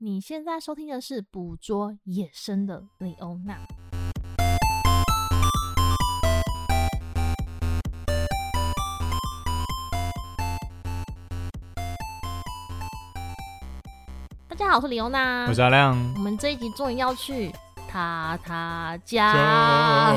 [0.00, 3.54] 你现在收听的是《捕捉野生的李欧娜》。
[14.46, 15.98] 大家好，我是李欧娜，我是阿亮。
[16.14, 17.52] 我们这一集终于要去
[17.88, 20.14] 塔塔加。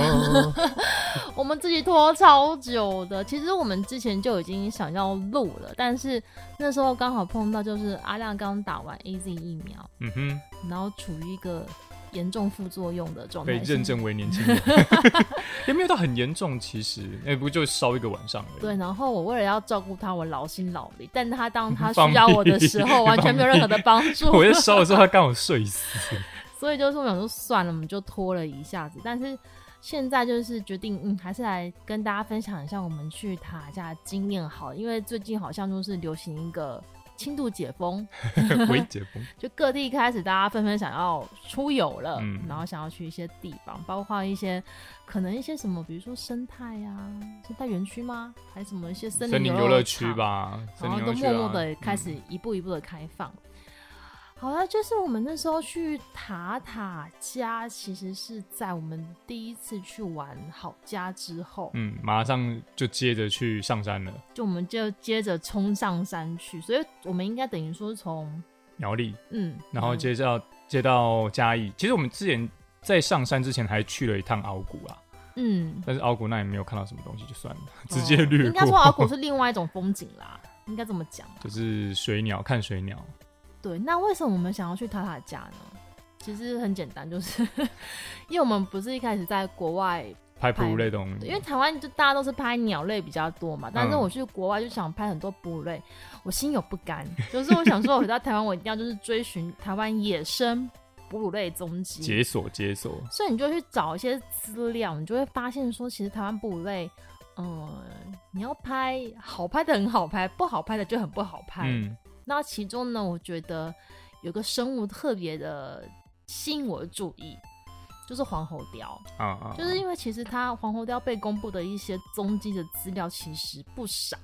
[1.42, 6.22] 我们自己拖超久的，其实我们之前就已经想要录了，但是
[6.60, 10.40] 那时候刚好碰到就是阿亮刚打完 AZ 疫苗，嗯哼，
[10.70, 11.66] 然后处于一个
[12.12, 14.62] 严重副作用的状态，被认证为年轻人，
[15.68, 18.62] 也没有到很严重，其实那不就烧一个晚上而已。
[18.62, 24.30] 对，然后我为了要照顾他，我劳心劳力，但他当他需要我的时候， 完全没有任何的帮助。
[24.38, 25.84] 我在烧的时候，他刚好睡死，
[26.60, 29.36] 所以就是我想说算了，我们就拖了一下子，但是。
[29.82, 36.82] 现在就是决定，嗯，还是来跟大家分享一下我们去塔下经验好，因为最近好像就是流行一个
[37.18, 38.08] 轻度解封，
[38.70, 44.64] 微解封， 就各地开始大家纷纷想要出游了，嗯，然后想要去一些地方，包括一些
[45.06, 47.12] 可能一些什么，比如说生态啊，
[47.48, 48.34] 生态园区吗？
[48.54, 53.30] 还是什么一些森林游乐区吧，然后都默默的开始一步一步的开放。
[53.30, 53.51] 嗯
[54.42, 68.44] 好了，就是我们那时候去塔塔家，其实是在我们第一次去玩好家之后，嗯，马上就接着去上山了，就我们就接着冲上山去，所以我们应该等于说从
[68.78, 71.72] 苗栗，嗯，然后接着到接到嘉义。
[71.78, 72.50] 其实我们之前
[72.82, 74.98] 在上山之前还去了一趟鳌谷啊，
[75.36, 78.48] 嗯，但是鳌鼓那也没有看到什么东西，就算了，哦、直接略过。
[78.48, 82.98] 应该说鳌鼓是另外一种风景啦，应该这么讲，就是水鸟，看水鸟。
[83.62, 85.80] 对，那为什么我们想要去塔塔家呢？
[86.18, 87.42] 其实很简单，就是
[88.28, 90.06] 因为我们不是一开始在国外
[90.40, 93.72] 拍哺乳类动物，因为台湾就大家都是拍鸟类比较多嘛。
[93.74, 95.78] 但是我去国外就想拍很多哺乳类，
[96.14, 100.70] 嗯、我心有不甘，就是我想说，我回到台湾，我一定要就是追寻台湾野生
[101.10, 102.92] 哺乳类踪迹，解锁解锁。
[103.10, 106.88] 所以你就去找一些资料，你就会发现说，其实台湾哺乳类，
[107.38, 107.84] 嗯，
[108.32, 111.64] 你要拍好拍的很好拍，不好拍的就很不好拍。
[111.66, 113.74] 嗯那其中呢，我觉得
[114.22, 115.88] 有个生物特别的
[116.28, 117.38] 吸引我的注意，
[118.08, 124.18] 就是黄喉貂啊啊，就是因为其实它黄喉貂被公布的一些踪迹的资料其实不少，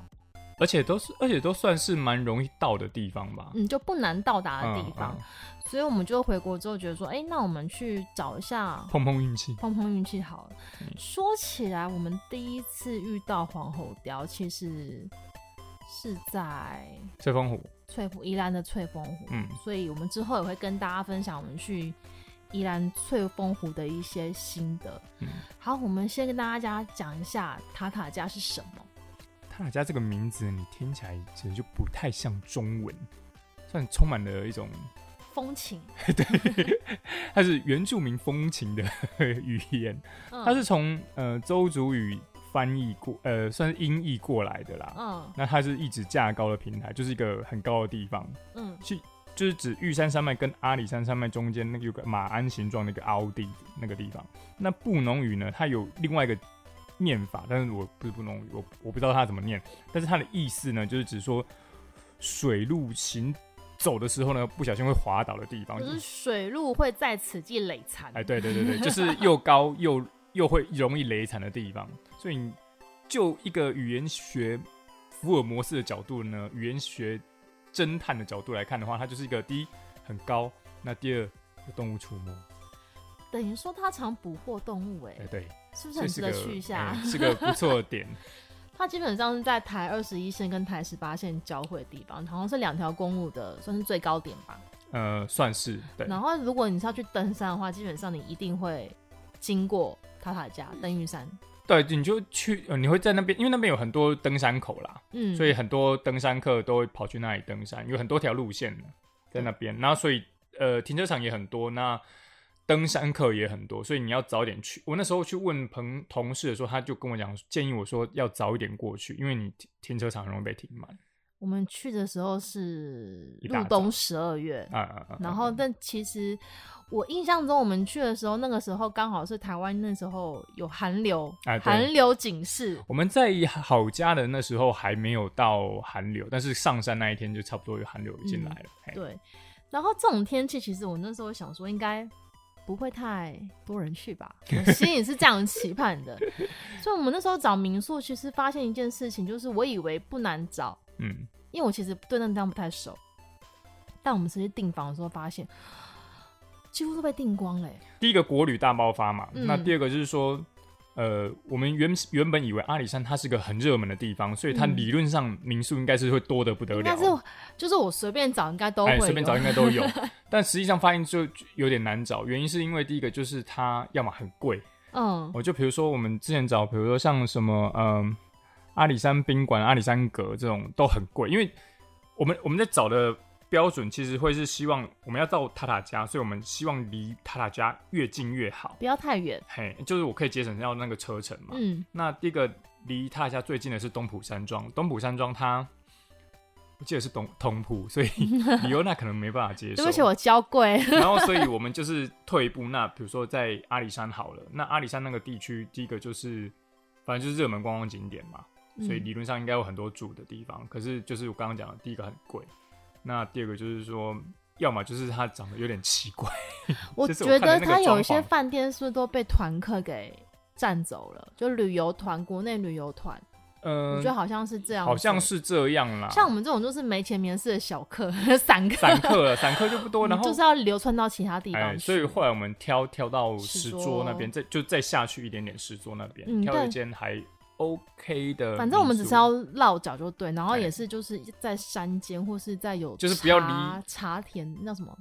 [0.59, 5.17] 而且都是而且都算是蛮容易到的地方吧，嗯，就不难到达的地方，
[5.65, 10.55] 所以我们就回国之后觉得说，哎、欸，那我们去找一下碰碰运气，碰碰运气好了。
[10.81, 15.07] 嗯、说起来，我们第一次遇到黄喉貂，其实
[15.89, 16.87] 是在
[17.19, 17.61] 翠峰湖。
[17.93, 21.93] 翠湖，宜兰的翠峰湖，嗯，所以我们之后也会跟大家分享我们去
[22.51, 25.01] 宜兰翠峰湖的一些心得。
[25.19, 28.85] 嗯，好，我们先跟大家讲一下塔塔家是什么。
[29.49, 32.93] 塔塔家这个名字，你听起来其实就不太像中文，
[33.67, 34.69] 算充满了一种
[35.33, 35.81] 风情。
[36.13, 36.79] 对，
[37.33, 38.83] 它是原住民风情的
[39.23, 39.99] 语言，
[40.31, 42.19] 嗯、它是从呃邹族语。
[42.51, 44.93] 翻译过，呃，算是音译过来的啦。
[44.97, 48.27] 嗯，那它是一直架高的平台，就是一个很高的地方。
[48.55, 48.99] 嗯，去
[49.35, 53.47] 就是指玉山山脉跟阿里山山脉中间那个有个马鞍形状的一个凹地
[53.79, 54.25] 那个地方。
[54.57, 56.37] 那布农语呢，它有另外一个
[56.97, 59.61] 念法，但是我不是布农语，我我不知道它怎么念。
[59.91, 61.45] 但是它的意思呢，就是指说
[62.19, 63.33] 水路行
[63.77, 68.11] 走的时候呢，不小心会滑倒的地方，就是水路会在此地累残。
[68.13, 70.03] 哎，对对对对，就是又高又。
[70.33, 72.51] 又会容易累残的地方，所以
[73.07, 74.59] 就一个语言学
[75.09, 77.19] 福尔摩斯的角度呢，语言学
[77.71, 79.67] 侦探的角度来看的话，它就是一个第一
[80.03, 80.51] 很高，
[80.81, 82.31] 那第二有动物出没，
[83.31, 86.93] 等于说它常捕获动物、欸，哎，对对，是不是很值得去一下？
[87.03, 88.07] 是，是个不错的点。
[88.75, 94.59] 它基本上是在台二十一线跟台十八线交汇的地方，好像是两条公路的，算是最高点吧？
[94.91, 95.79] 呃，算是。
[95.95, 96.05] 对。
[96.07, 98.91] 然后如果你是要去登山的话，基本上你一定会
[99.39, 99.97] 经过。
[100.19, 101.25] 塔塔加登玉山，
[101.67, 108.73] 对，你就去，呃，你会在那边，因为那边有很多登山口啦，嗯，所以很多登山客都会跑去那里登山，有很多条路线
[109.29, 110.23] 在那边，然后所以
[110.57, 111.99] 呃停车场也很多，那
[112.65, 114.81] 登山客也很多，所以你要早点去。
[114.85, 120.97] 我那时候去问朋同事的时候，他就跟我讲，建议我说要早一点过去，因为你停停车场很容易被停满。
[121.39, 126.39] 我们去的时候是入冬十二月，啊啊啊，然后但其实。
[126.89, 132.81] 我印象中，我们去的时候，那个时候刚好是台湾那时候有寒流，啊、寒流警示。
[132.87, 138.93] 我们在好家的那时候还没有到寒流，但是上山那一天就差不多有寒流进来了、嗯。
[138.93, 139.19] 对，
[139.69, 142.07] 然后这种天气，其实我那时候想说，应该
[142.65, 146.17] 不会太多人去吧，我心里是这样期盼的。
[146.81, 152.97] 所以，我们那时候找民宿，其实发现一件事情，就是我以为不难找，嗯，因为我其实对那地方不太熟。
[154.01, 155.45] 但我们实际订房的时候发现，
[156.71, 157.69] 几乎都被订光了。
[157.99, 160.43] 第一个国旅大爆发嘛，嗯、那第二个就是说。
[160.99, 166.81] 呃，我们原原本以为阿里山它是个很热门的地方，所以它理论上民宿应该是会多的不得了。
[166.83, 167.05] 但是
[167.55, 169.83] 就是我随便找应该都会，随便找应该都有。
[170.27, 171.19] 但实际上发现就
[171.53, 174.59] 有点难找，原因是因为第一个就是它要么很贵，
[174.93, 178.17] 嗯，我就比如说我们之前找，比如说像什么嗯、呃、
[178.73, 181.47] 阿里山宾馆、阿里山阁这种都很贵，因为
[182.15, 183.15] 我们我们在找的。
[183.49, 189.41] 标准其实会是希望我们要到塔塔家，所以我们希望离塔塔家越近越好，不要太远。
[189.47, 191.51] 嘿，就是我可以节省掉那个车程嘛。
[191.53, 191.85] 嗯。
[191.91, 192.51] 那第一个
[192.85, 195.65] 离塔塔家最近的是东埔山庄，东埔山庄它
[196.79, 198.07] 我记得是东通铺，所以
[198.63, 199.77] 理由那可能没办法接受。
[199.77, 200.77] 对不起，我娇贵。
[200.91, 206.51] 然后，所以我们就是退一步，那比如说在阿里山好了，那阿里山那个地区，第一个就是
[207.03, 208.45] 反正就是热门观光景点嘛，
[208.85, 210.59] 所以理论上应该有很多住的地方。
[210.61, 212.45] 嗯、可是就是我刚刚讲的，第一个很贵。
[213.07, 214.13] 那第二个就是说，
[214.57, 216.29] 要么就是他长得有点奇怪。
[216.93, 220.13] 我觉得他有一些饭店是不是都被团客给
[220.57, 221.31] 占走了？
[221.37, 223.17] 就旅游团，国内旅游团，
[223.61, 226.09] 嗯，我觉得好像是这样，好像是这样啦。
[226.09, 231.77] 像我们这种就是没钱没势的小客，散客，散客，散客就不多， 然后就是要流窜到其他地方，哎。
[231.77, 237.23] 所以后来我们挑挑到石桌那边，再就再下去一点点石桌那边，嗯、挑一间还。
[237.57, 244.95] OK 的，反正我们只是要落脚就对，然后也是就是在山间或是在有就是不要离茶田那什么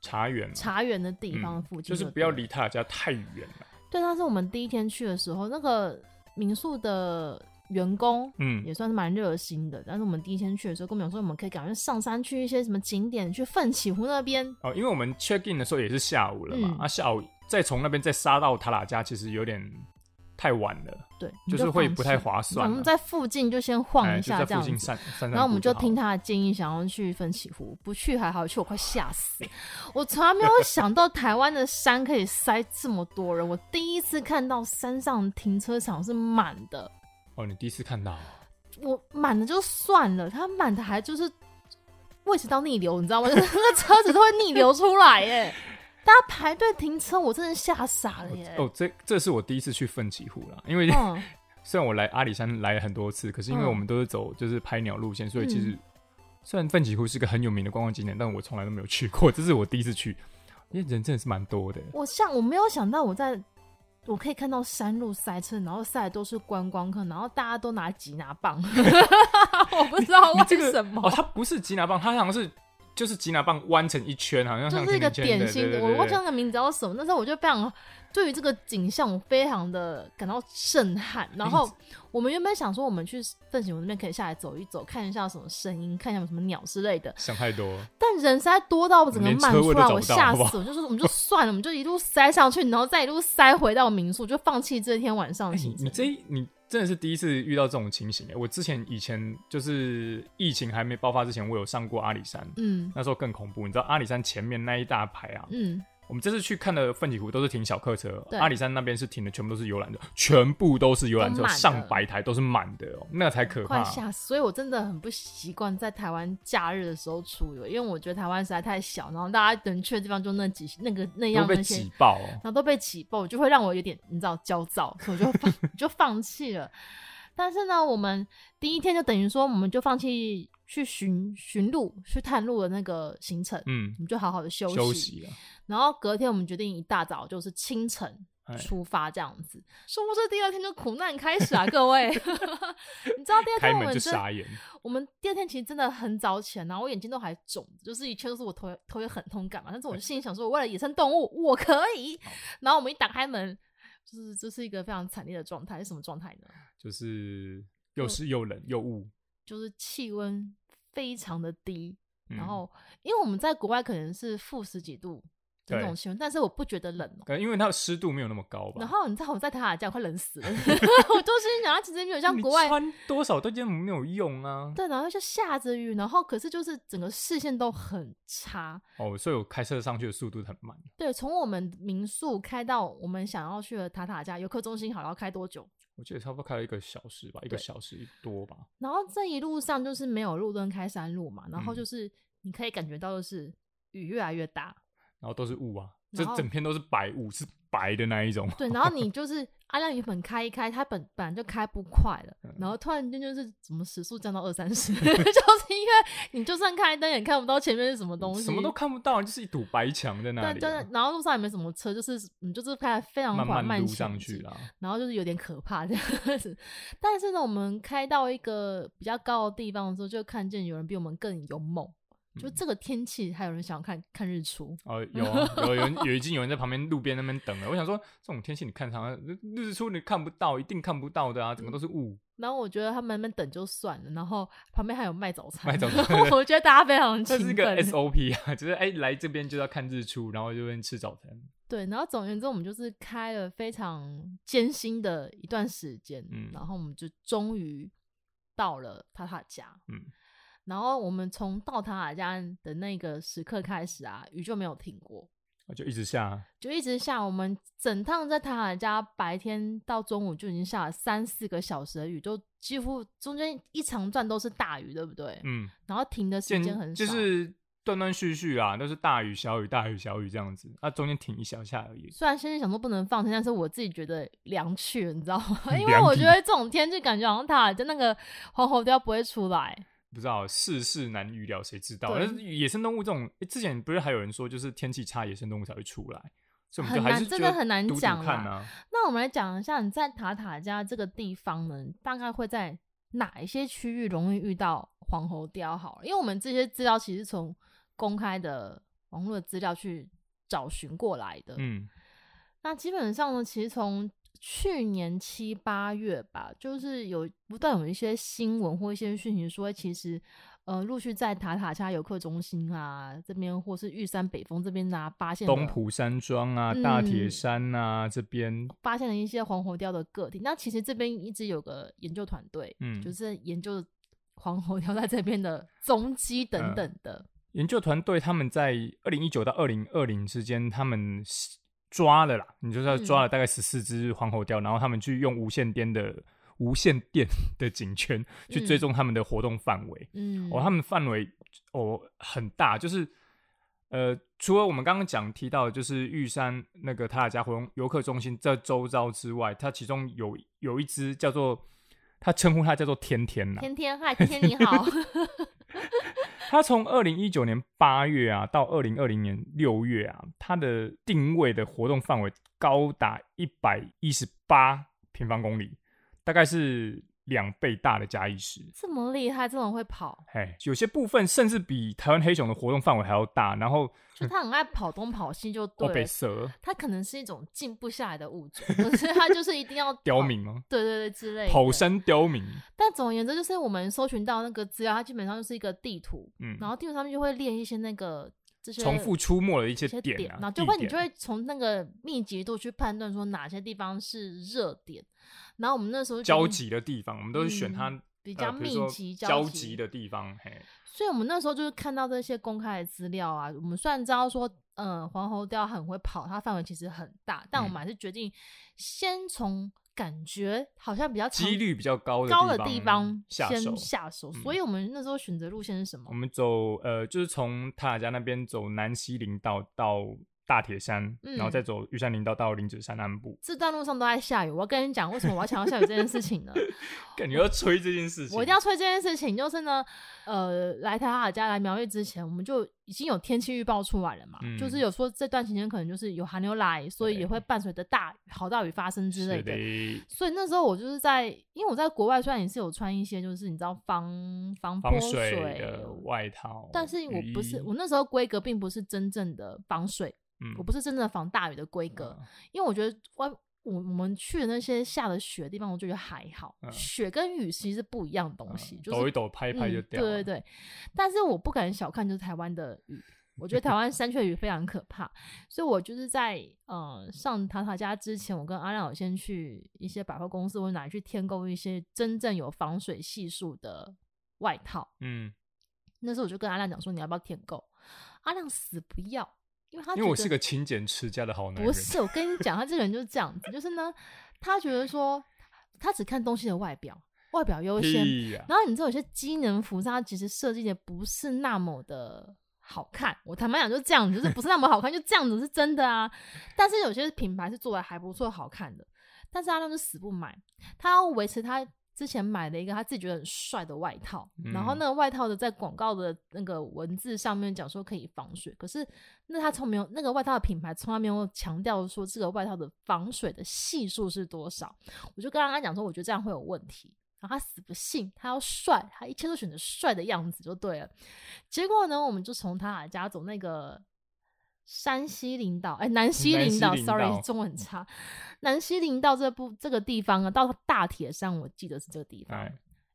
[0.00, 3.22] 茶园茶园的地方附近，就是不要离他家太远
[3.58, 3.66] 了。
[3.90, 5.98] 对，但是我们第一天去的时候，那个
[6.34, 19.62] 民宿的员工嗯也算是蛮热心的，但是我们第一天去的时候跟我们讲说，我们可以赶快上山去一些什么景点，去奋起湖那边哦，因为我们 check in 的时候也是下午了嘛，啊下午再从那边再杀到塔拉加，其实有点。
[20.42, 22.68] 太晚了，对，就，就是会不太划算。
[22.68, 24.98] 我们在附近就先晃一下，这样子。
[25.20, 29.44] 然后我们就听他的建议，想要去分起湖，不去还好，去我快吓死。
[29.94, 33.48] 我从来没有想到台湾的山可以塞这么多人。
[33.48, 36.90] 我第一次看到山上停车场是满的。
[37.36, 38.18] 哦，你第一次看到？
[38.80, 41.30] 我满的就算了，他满的还就是
[42.24, 43.28] 胃食道逆流，你知道吗？
[43.30, 43.46] 那个
[43.76, 45.54] 车子都会逆流出来，耶。
[46.04, 48.54] 大家排队停车，我真的吓傻了耶！
[48.58, 51.22] 哦，这这是我第一次去奋起湖了，因为、嗯、
[51.62, 55.78] 虽然我来阿里山来了很多次，可是因为我们都是走就是拍鸟路线，嗯、所以其实
[56.42, 60.16] 虽然奋起湖是个很有名的观光景点，但我从来都没有去过， 这是我第一次去，
[60.70, 61.80] 因为人真的是蛮多的。
[61.92, 63.40] 我像我没有想到，我在
[64.06, 68.60] 我可以看到山路塞车，然后塞的都是观光客，然后大家都拿吉拿棒，
[69.70, 72.50] 我不知道为什么、这个、哦，它不是吉拿棒，它好像是。
[72.94, 75.70] 就是吉拿棒弯成一圈，好像像就是一个点心。
[75.80, 77.72] 我忘记那个名字叫什么，但是我就非常
[78.12, 81.28] 对于这个景象，我非常的感到震撼。
[81.36, 81.70] 然后
[82.10, 87.14] 我们原本想说，我们去奋起湖那边可以下来走一走，看一下什么声音，看一下有什么鸟之类的。
[87.16, 90.64] 想太多，但人实在多到整个漫出来，我吓死了。
[90.64, 95.86] 就是我们就算了，我们就一路塞上去，然后再一路塞回到民宿，就放弃这天晚上的行程。
[95.86, 96.46] 你这你。
[96.72, 98.34] 真的是第一次遇到这种情形哎！
[98.34, 103.66] 我之前以前就是疫情还没爆发之前，我有上过阿里山，嗯，那时候更恐怖。
[103.66, 105.84] 你知道阿里山前面那一大排啊，嗯。
[106.12, 113.82] 我们这次去看的奋起湖都是停小客车，阿里山那边是停的全部都是游览车，全部都是游览车，上百台都是满的哦，那才可怕。
[113.82, 114.28] 快吓死！
[114.28, 126.70] 所以我真的很不习惯在台湾假日的时候出游，因为我觉得台湾实在太小，然后大家能去的地方就那几那个那样那些，挤爆，然后都被挤爆，就会让我有点你知道焦躁，所以我就放 就放弃了。
[127.34, 128.26] 但是呢，我们
[128.60, 134.74] 第一天就等于说，我们就放弃去寻寻路、去探路的那个行程，嗯，我们就好好的休息。
[134.74, 135.28] 休息
[135.66, 138.26] 然后隔天我们决定一大早就是清晨
[138.58, 139.62] 出发，这样子。
[139.86, 142.08] 说不是第二天就苦难开始啊，各位！
[143.18, 144.14] 你知道第二天我们真，
[144.80, 149.70] 我们第二天其实真的很早起来，然后我眼睛都还肿，就是一切都是我头头也很痛感嘛。
[149.70, 152.18] 但是我就心里想说，我为了野生动物，我可以。
[152.60, 153.58] 然后我们一打开门。
[154.04, 156.48] 就是这是一个非常惨烈的状态，是什么状态呢？
[156.76, 157.64] 就是
[157.94, 159.08] 又湿又冷又雾，
[159.46, 160.54] 就是气温
[160.92, 161.96] 非常的低，
[162.30, 162.70] 嗯、然后
[163.02, 165.22] 因为我们在国外可能是负十几度。
[165.64, 168.80] 这种气温，但是我不觉得冷哦、喔，因为它的湿度没有那么高吧。
[168.80, 174.72] 然后你知道我在塔塔家快冷死了， 我都是想它其实没有像国外穿多少都觉得没有用啊。
[174.74, 180.76] 对，然后就下着雨，然后可是就是整个视线都很差哦，所以我开车上去的速度很慢。
[180.96, 185.66] 对，从我们民宿开到我们想要去的塔塔家游客中心，好要开多久？
[185.96, 188.56] 我记得差不多开了一个小时吧，一个小时多吧。
[188.78, 192.10] 然后这一路上就是没有路灯开山路嘛，然后就是
[192.42, 193.52] 你可以感觉到就是
[193.90, 194.74] 雨越来越大。
[195.20, 198.48] 然后都是雾啊，这整片都是白雾，是白的那一种。
[198.58, 205.92] 对，然后你 就是阿亮原本开一开，他本本来就开不快了，嗯、然后突然间就是怎么时速降到二三十， 就是因为
[206.32, 210.60] 你就算开灯也看不到前面是什么东西，什么都看不到，就是一堵白墙在那里。
[210.60, 214.44] 对，然后路上也没什么车，就是你就是开得非常缓慢，慢上去
[214.78, 216.54] 然后就是有点可怕这样子。
[217.00, 221.88] 但是呢，我们开到一个比较高的地方的时候，就看见有人比我们更勇猛。
[222.38, 227.68] 就这个天气，还有人想要看看日出哦， 有啊，有有有已经有人在旁边路边那边等了。
[227.68, 229.14] 我想说，这种天气你看上
[229.56, 232.16] 日出你看不到，一定看不到的啊，整个都是雾。
[232.36, 241.30] 然后我觉得他们那边等就算了，然后旁边还有卖早餐，卖早餐，我觉得大家非常 这是一个 SOP 啊，就是哎来这边就要看日出，然后就边吃早餐。
[241.68, 247.90] 对，然后总而言之，我们就是开了非常艰辛的一段时间，嗯，然后我们就终于
[248.56, 250.02] 到了塔塔家，嗯。
[250.64, 255.28] 然后我们从到塔塔加的那个时刻开始啊，雨就没有停过，
[255.74, 257.20] 就一直下，就一直下。
[257.24, 265.40] 我们整趟在塔塔加白天到中午就已经下了三四个小时的雨，就几乎中间一长段都是大雨，对不对？
[265.44, 265.68] 嗯。
[265.86, 267.52] 然后停的时间很少，就是
[267.82, 272.08] 断断续续啊，都是大雨小雨大雨小雨这样子，那、啊、中间停一小下而已。
[272.10, 275.58] 虽然现在想说不能放天，但是我自己觉得凉去了，你知道吗？
[275.76, 278.16] 因为我觉得这种天气感觉好像塔塔加那个
[278.52, 279.76] 黄喉貂不会出来。
[280.14, 282.14] 不知道世事难预料，谁知道？
[282.18, 286.20] 但是野生动物这种，欸，之前不是还有人说，就是天气差，野生动物才会出来，
[286.70, 288.62] 所以我们就还是真的很难讲啊。
[288.92, 292.78] 那我们来讲一下，你在塔塔加这个地方呢，大概会在
[293.12, 295.76] 哪一些区域容易遇到黄喉貂？
[295.76, 297.54] 好了，因为我们这些资料其实从
[297.96, 300.08] 公开的网络资料去
[300.48, 301.54] 找寻过来的。
[301.58, 301.88] 嗯，
[302.62, 304.10] 那基本上呢，其实从
[304.44, 310.20] 去年七八月吧，就是有不断有一些新闻或一些讯息说，其实
[310.64, 320.40] 呃陆续在塔塔加游客中心啊这边，或是玉山北峰这边啊，发现东埔山庄啊、大铁山啊、嗯、这边发现了一些黄喉貂的个体。
[320.42, 323.84] 那其实这边一直有个研究团队，嗯，就是研究
[324.34, 327.12] 黄喉貂在这边的踪迹等等的。
[327.12, 331.22] 呃、研究团队他们在二零一九到二零二零之间，他们。
[331.92, 336.12] 抓了啦，你就是要抓了大概十四只黄喉貂，嗯，然后他们去用无线电的
[336.56, 337.26] 无线电
[337.58, 340.08] 的警圈去追踪他们的活动范围。
[340.14, 341.30] 嗯，哦，他们范围
[341.72, 343.06] 哦很大，就是
[343.90, 351.62] 呃，除了我们刚刚讲提到的就是玉山那个塔塔加活动游客中心这周遭之外，它其中有有一只叫做，
[352.24, 354.86] 他称呼他叫做天天呐，天天，嗨，天天你好。
[356.48, 365.76] 他从二零一九年八月啊到二零二零年六月啊，他的定位的活动范围高达一百一十八平方公里，
[366.22, 367.02] 大概是。
[367.26, 373.54] 两倍大的嘉义市，这么厉害，这种会跑，嘿，有些部分甚至比台湾黑熊的活动范围还要大。
[373.54, 375.94] 然后，就它很爱跑东跑西，就对了。
[375.94, 380.62] 北蛇，它可能是一种静不下来的物种，可是它就是一定要 刁民吗？
[380.68, 381.52] 对对对，之类的。
[381.52, 382.42] 跑山刁民。
[382.76, 388.28] 但总而言之，就是我们搜寻到那个资料，它基本上就是一个地图，嗯，然后地图上面就会列一些那个
[388.62, 395.04] 这些重复出没的一些点，啊，然后就会你就会从那个密集度去判断说哪些地方是热点。
[395.56, 400.36] 然后我们那时候交集的地方，我们都是选它、嗯、比较密集交集的地方。
[400.42, 408.32] 嘿，所以我们那时候就是看到这些公开的资料啊，我们虽然知道说，嗯，黄喉貂很会跑，它范围其实很大，但我们还是决定
[408.76, 414.32] 先从感觉好像比较几率比较高的高的地方下手下手。
[414.32, 416.06] 所以我们那时候选择路线是什么？
[416.08, 420.16] 我们走呃，就是从塔塔加那边走南西林道到。
[420.52, 423.38] 大铁山，然后再走玉山林道到林子山南部。
[423.40, 424.50] 这段路上都在下雨。
[424.50, 426.52] 我要跟你讲，为什么我要强调下雨这件事情呢？
[427.16, 428.36] 感觉要吹这件事情。
[428.36, 429.82] 我一定要吹这件事情，就是呢，
[430.26, 439.52] 呃，来塔塔家来苗栗之前，我们就已经有天气预报出来了嘛，嗯、就是有说这段期间可能就是有寒流来，所以也会伴随着大好大雨发生之类的。
[439.52, 450.14] 的所以那时候我就是在，因为我在国外虽然也是有穿一些就是你知道防防泼水，水的外套，但是我不是我那时候规格并不是真正的防水。
[450.42, 453.28] 嗯、我不是真正的防大雨的规格，嗯，因为我觉得外
[453.64, 456.56] 我我们去的那些下了雪的地方，我就觉得还好。
[456.62, 460.02] 嗯、雪跟雨其实是不一样的东西，嗯，就是抖一抖，拍一拍就掉，嗯。
[460.02, 460.44] 对对对，
[460.96, 463.00] 但是我不敢小看就是台湾的雨，
[463.36, 465.08] 我觉得台湾山区雨非常可怕，
[465.48, 473.94] 所以我就是在呃上塔塔家之前，我跟阿亮有先去一些百货公司或者哪里去添购一些真正有防水系数的
[474.38, 474.92] 外套。
[474.98, 475.32] 嗯，
[476.00, 477.64] 那时候我就跟阿亮讲说，你要不要添购？
[478.22, 479.36] 阿亮死不要。
[479.72, 481.66] 因为他因为我是个勤俭持家的好男人。
[481.66, 483.92] 不是，我跟你讲，他这个人就是这样子，就是呢，
[484.40, 485.22] 他觉得说
[485.80, 486.96] 他只看东西的外表，
[487.32, 488.06] 外表优先。
[488.48, 493.16] 然后你知道有些机能服装，它其实设计的不是那么的好看。
[493.24, 496.10] 我坦白讲，就是这样子，就是不是那么好看，就这样子是真的啊。
[496.56, 498.86] 但是有些品牌是做的还不错，好看的，
[499.30, 500.38] 但是阿亮就死不买，
[500.78, 501.66] 他要维持他。
[501.94, 508.86] 之前买了一个他自己觉得很帅的外套，嗯、然后那个外套的在广告的那个文字上面讲说可以防水，可是
[509.26, 514.74] 那他从没有那个外套的品牌从来没有强调说这个外套的防水的系数是多少。
[515.14, 520.90] 我就跟他讲说，我觉得这样会有问题，然后他死不信，他要帅，他一切都选择帅的样子就对了。
[521.48, 523.80] 结果呢，我们就从他家走那个。
[524.74, 527.86] 山西林道，哎、欸，南西林道，sorry，中文很差。
[528.40, 532.38] 南西林道这部这个地方啊，到大铁山，我记得是这个地方。
[532.38, 532.50] 哎、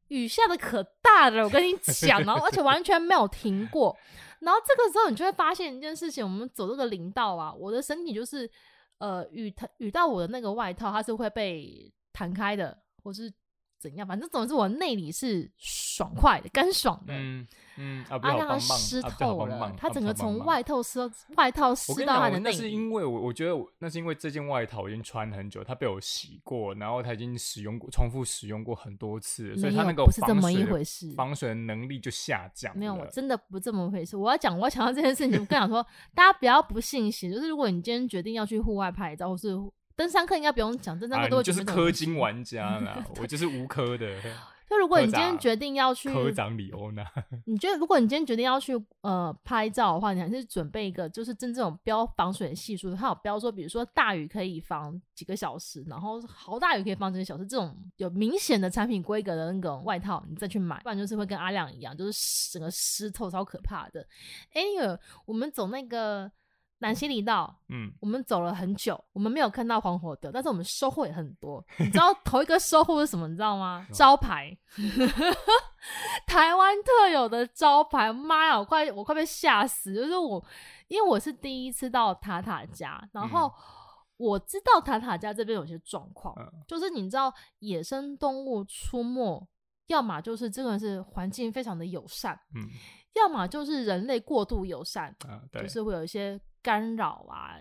[0.07, 3.96] 雨下的可大了，我跟你讲，然后而且完全没有停过。
[4.39, 8.50] 然后这个时候，你就会发现一件事情：我们走这个林道啊，我的身体就是，
[8.98, 13.31] 呃，雨雨到我的那个外套，它是会被弹开的，或是。
[13.79, 14.07] 怎样？
[14.07, 17.13] 反正总之我内里是爽快的、干爽的。
[17.13, 17.48] 嗯
[17.79, 21.00] 嗯，啊，让它湿透了，它整个从外套湿
[21.36, 22.55] 外套湿到它的内里。
[22.57, 32.75] 那是因为我我觉得那是因为这件外套已经穿很久，它被我洗过，然后它已经使用过、重复使用过很多次，所以它那个不是这么一回事，防水的能力就下降。
[32.75, 34.17] 没有，我真的不这么回事。
[34.17, 39.55] 我要讲，我要强调这件事情，我跟你讲说， 大家不要不信邪，就是如果你今天决定要去户外拍照，或是。
[39.98, 44.08] 登山客应该不用讲，登山客都会、啊、就是氪金玩家啦， 我就是无氪的。
[44.70, 47.01] 就如果你今天决定要去，科长李欧娜，
[47.46, 64.06] 你觉得如果你今天决定要去呃拍照的话，你还是准备一个就是真正有标防水的系数，它有标说，比如说大雨可以防几个小时，然后好大雨可以防几个小时，这种有明显的产品规格的那种外套，你再去买，不然就是会跟阿亮一样，就是整个湿透，超可怕的。
[64.54, 66.30] Anyway，我们走那个。
[66.79, 71.63] 南西里道，嗯，我们走了很久，我们没有看到黄火德，但是我们收获也很多。
[71.79, 73.27] 你知道头一个收获是什么？
[73.27, 73.88] 你知道吗？
[73.91, 74.55] 招牌，
[76.27, 78.13] 台湾特有的招牌。
[78.13, 79.96] 妈呀，我快我快被吓死！
[79.96, 80.43] 就是我，
[80.88, 83.51] 因为我是第一次到塔塔家，然后
[84.17, 89.48] 我知道塔塔家这边有些状况，嗯、就是你知道野生动物出没，
[89.88, 92.69] 要么就是真的是环境非常的友善，嗯，
[93.15, 96.39] 要么就是人类过度友善，啊、就是会有一些。
[96.62, 97.58] 干扰啊，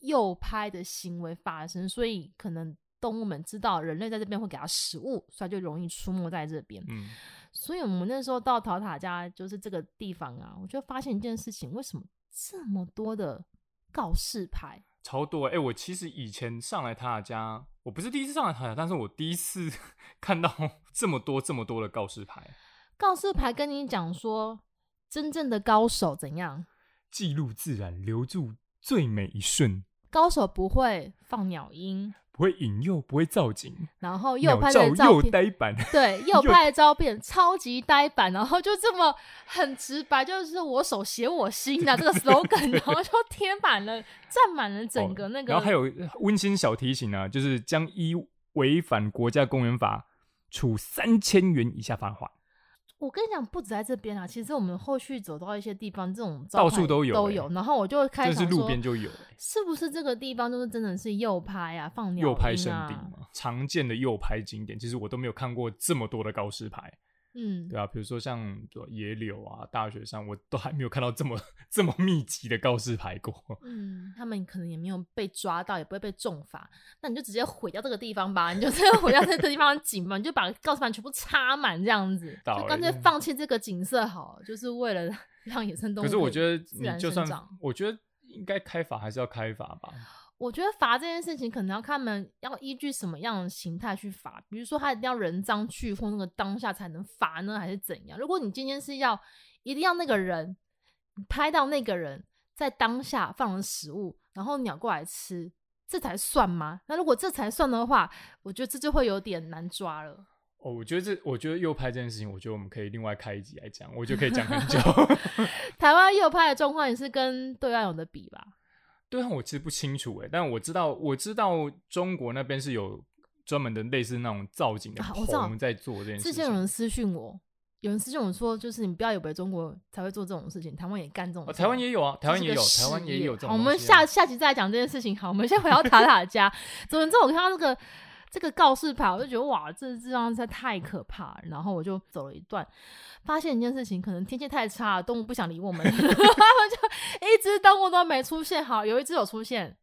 [0.00, 6.84] 诱拍的行为发生，所以可能动物们知道人类在这边会给它食物，所以就容易出没在这边。
[6.88, 7.08] 嗯，
[7.52, 13.44] 所以我们那时候到陶塔家，就是这个地方啊，我就发现一件事情：为什么这么多的
[13.92, 14.84] 告示牌？
[15.00, 15.58] 超多哎、欸！
[15.58, 19.70] 我其实以前上来塔塔家，我不是第一次上来塔塔，但是我第一次
[20.20, 20.52] 看到
[20.92, 22.50] 这么多这么多的告示牌。
[22.98, 24.60] 告示牌跟你讲说，
[25.08, 26.66] 真正的高手怎样？
[27.10, 29.84] 记录自然，留住最美一瞬。
[30.10, 45.52] 高手不会放鸟音，不会引诱，不会造景，然后又拍的照片又呆板，对， 又拍的照片超级呆板，然后就这么很直白，就是我手写我心的这个 slogan， 然后就贴满了，占满了整个那个。
[45.52, 48.14] 哦、然后还有温馨小提醒啊，就是将依
[48.54, 50.06] 违反国家公园法
[50.50, 52.30] 处三千元以下罚款。
[52.98, 57.48] 我跟你讲，不止在这边啊，其实我们后续走到一些地方，这种到处都有都有。
[57.50, 59.08] 然后我就开始说，是路边就有，
[59.38, 63.28] 是不是这个地方就是真的是右拍啊，放鸟、啊、诱拍圣地嘛？
[63.32, 66.92] 常见的右拍景点，其实我都没有看过这么多的告示牌。
[67.40, 71.38] 嗯，对啊，比如说像野柳啊、大雪山，我都还没有看到这么
[71.70, 73.32] 这么密集的告示牌过。
[73.62, 76.68] 嗯，他们可能也没有被抓到，也不会被重罚。
[77.00, 85.08] 那你就直接毁掉这个地方吧，你就 直接毁掉这个地方的景嘛，你就把告示牌全部插满这样子，就干脆放弃这个景色好了，就是为了
[85.44, 86.04] 让野生动物。
[86.04, 87.26] 可是我觉得你就算，
[87.60, 89.92] 我觉得应该开罚还是要开罚吧。
[90.38, 98.18] 我觉得罚这件事情可能要看他们要依据什么样的形态去罚，比如说他一定要人赃俱获那个当下才能罚呢，还是怎样？
[98.18, 99.20] 如果你今天是要
[99.64, 100.56] 一定要那个人
[101.28, 102.24] 拍到那个人
[102.54, 105.50] 在当下放了食物，然后鸟过来吃，
[105.88, 106.82] 这才算吗？
[106.86, 108.08] 那如果这才算的话，
[108.42, 110.26] 我觉得这就会有点难抓了。
[110.58, 114.78] 哦，我觉得这，我觉得右派这件事情，我觉得我们可以另外开一集来讲，我就可以讲很久。
[115.78, 118.44] 台湾右派的状况也是跟对岸有的比吧？
[119.10, 123.02] 对啊，我其实不清楚哎，但我知道，我知道中国那边是有
[123.44, 126.32] 专门的类似那种造景的棚在做这件事情。
[126.32, 127.38] 之前有人私讯我，
[127.80, 131.50] 有人私信我说，就是你不要以为中国才会做这种事情，台湾也干这种事。
[131.50, 133.56] 哦，台湾也有啊，台湾也有，台湾也有这种。
[133.56, 135.16] 我们下下集再来讲这件事情。
[135.16, 136.52] 好，我们先回到塔塔加。
[136.88, 137.78] 总之，我看到这个。
[138.30, 141.38] 这个告示牌，我就觉得哇，这这样实在太可怕。
[141.44, 142.66] 然后我就走了一段，
[143.24, 148.64] 发现一件事情，可能天气太差，动物不想理我们， 他们就一只动物都没出现。
[148.64, 149.76] 好，有一只有出现，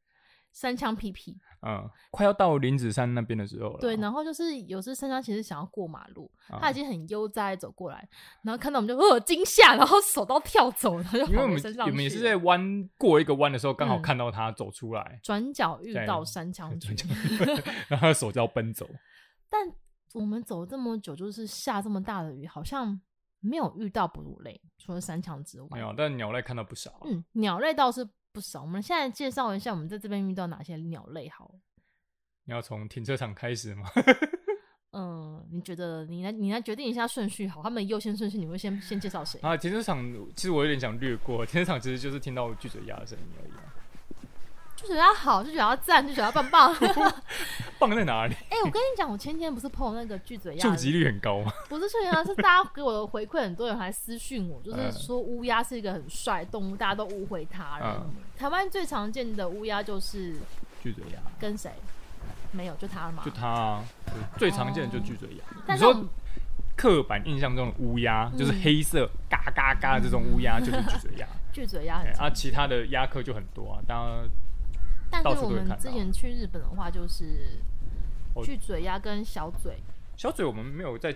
[0.55, 1.37] 山羌屁屁。
[1.67, 3.79] 嗯，快要到林子山那边的时候了。
[3.79, 8.07] 对，然后就是有时山枪其实想要过马路，他、嗯、已经很悠哉走过来，
[8.43, 11.33] 然后看到我们就呃惊吓，然后手都跳走，然后就跑身上。
[11.33, 16.95] 因为我们我们也是在弯过一个弯的时候，刚好看到他走出来，转、嗯、角遇到山羌群，
[17.87, 18.87] 然后他的手就要奔走。
[19.49, 19.67] 但
[20.13, 23.01] 我们走这么久，就是下这么大的雨，好像
[23.39, 25.67] 没有遇到哺乳类，除了山羌之外。
[25.71, 27.01] 没有，但鸟类看到不少、啊。
[27.05, 28.07] 嗯，鸟类倒是。
[28.35, 31.55] 不少，我们现在介绍一下我们在这边遇到哪些鸟类好。
[32.43, 33.89] 你要从停车场开始吗？
[34.91, 39.39] 嗯，你觉得你来你来决定一下顺序好，他们优先顺序你会先先介绍谁？
[39.41, 40.03] 啊，停车场
[40.35, 43.74] 其实我有点想略过，停车场其实就是听到巨嘴鸭的声音而已、啊。
[44.75, 47.13] 就觉得它好，就觉得它赞，就觉得它棒棒。
[47.79, 48.33] 棒在哪里？
[48.49, 51.51] 哎、欸，我跟你讲，我前天不是 po 那个巨嘴鸭，触及率很高吗？
[51.69, 58.05] 不是，确实是大家给我的回馈，很多人还私讯我，就 是说乌鸦是一个很帅的动物，大家都误会它了。
[58.05, 60.35] 嗯、台湾最常见的乌鸦就是
[60.83, 61.71] 巨嘴鸭，跟谁？
[62.51, 63.23] 没有，就它嘛。
[63.25, 63.83] 就它啊，
[64.37, 65.43] 最常见的就是巨嘴鸭。
[65.65, 66.09] 但、哦、是你说
[66.77, 71.27] 刻板印象中的乌鸦、嗯、就是黑色嘎嘎嘎的这种乌鸦，就是巨嘴鸭。
[71.51, 74.29] 巨嘴鸭，啊，其他的鸦科就很多啊，当然。
[75.11, 77.59] 但是我们之前去日本的话，就是
[78.43, 79.77] 巨嘴鸭跟小嘴。
[80.15, 81.13] 小嘴我们没有在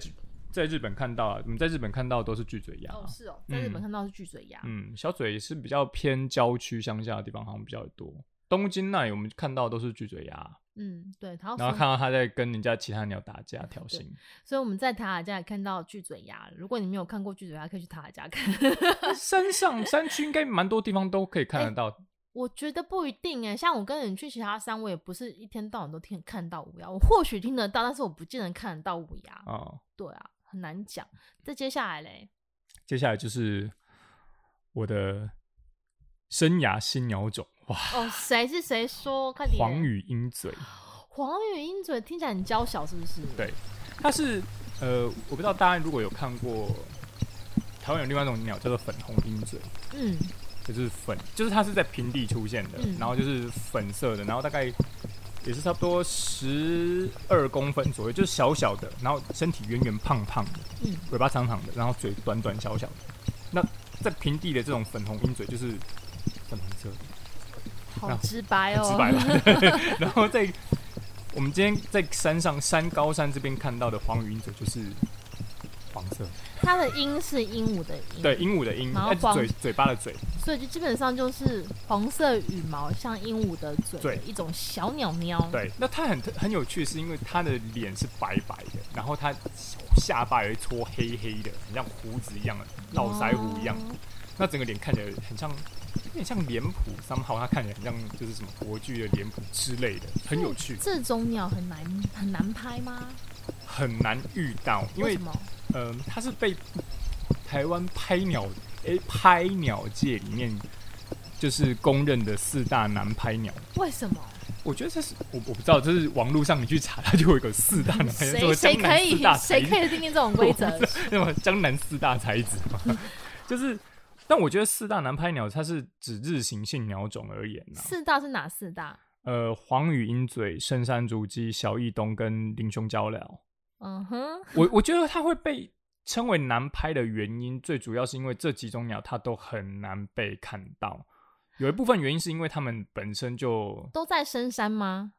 [0.51, 2.93] 在日本看到啊，我们在日本看到都是巨嘴鸭。
[2.93, 4.59] 哦，是哦，在日本看到是巨嘴鸭。
[4.63, 8.13] 嗯，小嘴是比较偏郊区乡下的地方，好像比较多。
[8.47, 10.57] 东京那里我们看到都是巨嘴鸭。
[10.75, 11.37] 嗯，对。
[11.41, 14.01] 然后然后看到他在跟人家其他鸟打架挑衅。
[14.43, 16.49] 所以我们在塔塔家也看到巨嘴鸭。
[16.55, 18.51] 如果你没有看过巨嘴鸭，可以去塔塔家看。
[19.13, 21.95] 山上山区应该蛮多地方都可以看得到。
[22.33, 29.43] 欸我觉得不一定哎，像我跟你去其他山，我也不是一天到晚都听看到乌鸦，我或许听得到，但是我不见得看得到乌鸦。
[29.47, 31.05] 哦，对啊，很难讲。
[31.43, 32.29] 再接下来嘞，
[32.85, 33.71] 接下来就是
[34.73, 35.31] 我的
[36.29, 37.77] 生涯新鸟种哇！
[37.95, 39.33] 哦，谁是谁说？
[39.33, 39.57] 快点！
[39.57, 40.53] 黄羽鹰嘴，
[41.09, 43.21] 黄羽鹰嘴听起来很娇小，是不是？
[43.35, 43.51] 对，
[43.97, 44.39] 它是
[44.79, 46.69] 呃，我不知道大家如果有看过
[47.81, 49.59] 台湾有另外一种鸟叫做粉红鹰嘴，
[49.95, 50.15] 嗯。
[50.73, 54.65] 就是粉，就是它是在平地出现的，嗯、然后就是粉色的，然后大概
[55.45, 62.93] 也是差不多十二公分左右，就是小小的，然后身体圆圆胖胖的，嗯，尾巴长长的，然后嘴短短小小的。
[63.51, 63.61] 那
[64.01, 65.69] 在平地的这种粉红鹰嘴就是
[66.47, 66.95] 粉红色的，
[67.99, 69.79] 好直白哦，直白了。
[69.99, 70.47] 然后在
[71.33, 74.81] 我们今天在山上山高山这边看到的黄羽鹰嘴就是
[75.93, 76.25] 黄色。
[76.61, 85.39] 它的鹰是鹦鹉的鹰，对，鹦鹉的鹰，然后嘴嘴巴的嘴，所以就基本上就是黄色羽毛像鹦鹉的嘴，对，一种小鸟喵。
[85.51, 89.33] 对，那它很很有趣，是因为它的脸是白白的，然后它
[89.97, 93.75] 下巴有一撮黑黑的，很像胡子一样的，络腮胡一样。
[94.37, 100.77] 那整个脸看起来很像，有点像脸谱，somehow 它看起来很像就是什么国剧的脸谱之类的，很有趣。
[100.81, 101.77] 这种鸟很难
[102.15, 103.07] 很难拍吗？
[103.65, 105.31] 很难遇到，因为，为什么？
[105.75, 106.55] 嗯，它是被
[107.45, 108.47] 台湾拍鸟
[109.07, 110.51] 拍鸟界里面
[111.39, 113.53] 就是公认的四大男拍鸟。
[113.75, 114.15] 为什么？
[114.63, 118.53] 我觉得这是我我不知道，这是网络上你去查，它就会有个四大男拍鸟。
[118.53, 120.67] 谁可以谁可以定义这种规则？
[121.11, 122.97] 那么江南四大才子嘛，
[123.47, 123.77] 就是。
[124.27, 127.65] 但我觉得四大男拍鸟，它是指日行性鸟种而言。
[127.73, 128.95] 四大是哪四大？
[129.23, 133.19] 呃，黄羽鹰嘴、深山竹鸡、小翼东跟林胸鵂鷯。
[133.79, 135.71] 嗯哼，我我觉得它会被
[136.09, 141.05] 称为难拍的原因，最主要是因为这几种鸟它都很难被看到。
[141.59, 145.13] 有一部分原因是因为它们本身就都在深山吗？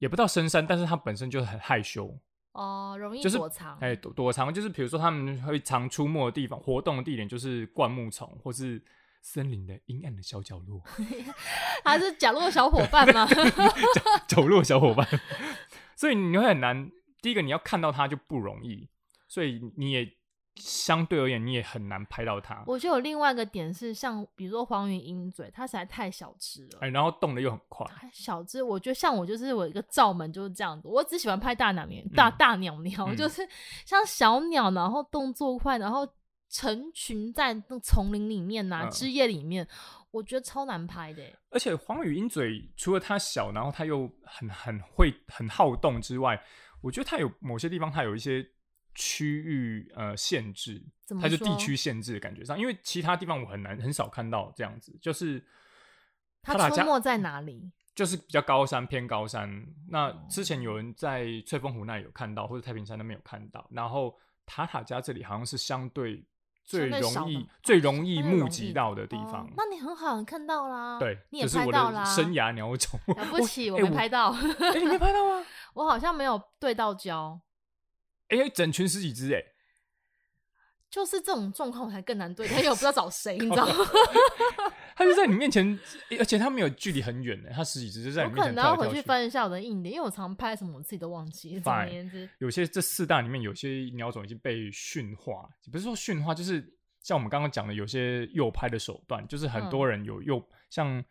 [0.00, 2.14] 也不到深山，但是它本身就很害羞
[2.52, 3.78] 哦，容易躲藏。
[3.78, 8.82] 哎、就是，躲躲藏就是比如说它们会常出没的地方、活动的地点就是灌木丛或是
[9.22, 10.82] 森林的阴暗的小角落。
[11.82, 13.26] 它是角落小伙伴吗？
[14.26, 15.08] 角角落小伙伴，
[15.96, 16.90] 所以你会很难。
[17.22, 18.90] 第一个你要看到它就不容易，
[19.26, 20.17] 所以你也
[20.58, 22.62] 相对而言你也很难拍到它。
[22.66, 27.86] 我觉得有另外一个点是，像比如说黄羽鹰嘴，它实在太小只了，哎，然后动的又很快。
[28.12, 33.46] 小只，我觉得像我就是我一个罩门就是这样子，我只喜欢拍大鸟鸟，大大鸟鸟， 嗯、就是
[33.84, 36.06] 像小鸟，然后动作快，然后
[36.50, 39.66] 成群在那丛林里面呐、啊，枝叶里面，
[40.10, 41.22] 我觉得超难拍的。
[41.50, 46.42] 而且黄羽鹰嘴除了它小，然后它又很很会很好动之外。
[46.80, 48.46] 我觉得它有某些地方，它有一些
[48.94, 50.82] 区域呃限制，
[51.20, 55.44] 它就地区限制的感觉上，因为其他地方我很难很少看到这样子，就是
[56.42, 57.70] 它出没在哪里？
[57.94, 59.66] 就是比较高山偏高山。
[59.88, 66.24] 那之前有人在翠峰湖那里有看到，或者太平山那边有看到，然后塔塔家这里好像是相对
[66.64, 69.44] 最容易最容易募集到的地方。
[69.46, 73.00] 哦，那你很好，你看到啦，对，你也拍到啦，生涯 鸟种。
[73.08, 74.30] 了不起，我没拍到。
[74.30, 75.44] 哎、欸，你没拍到吗？
[75.74, 77.40] 我好像没有对到焦。
[78.28, 79.42] 哎、欸，整群十几只哎。
[80.90, 83.74] 就是这种状况，我才更难对，因为我不知道找谁，你知道吗？
[84.96, 85.78] 他就在你面前，
[86.18, 88.70] 而且他没有距离很远呢，他十几只就在你面前跳跳。
[88.70, 91.60] 我可能要回去翻一下我的硬碟，因为我常拍什么，我自己都忘记。
[91.60, 101.04] 总而言之，有些这四大里面有些鸟种已经被驯化，不是说驯化，就是像我们刚刚讲的，有些诱拍的手段，就是很多人有诱，嗯、像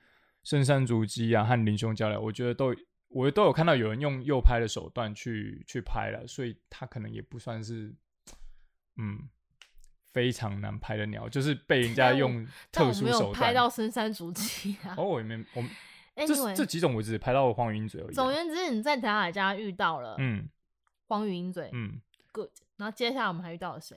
[0.43, 2.73] 深山竹鸡啊和林兄交流，我觉得都
[3.09, 7.95] 我都有看到有人用右拍的手段去去拍了，所以他可能也不算是，
[8.97, 9.29] 嗯。
[10.13, 13.33] 非常难拍的鸟，就是被人家用特殊手段。
[13.33, 14.95] 拍到深山竹鸡啊！
[14.97, 15.69] 哦，我没，我们
[16.15, 18.13] 这这几种我只拍到黄语鹰嘴而已。
[18.15, 20.49] 总而言之，你在台海家遇到了，嗯，
[21.05, 22.49] 黄语鹰嘴，嗯，good。
[22.77, 23.95] 然后接下来我们还遇到了谁？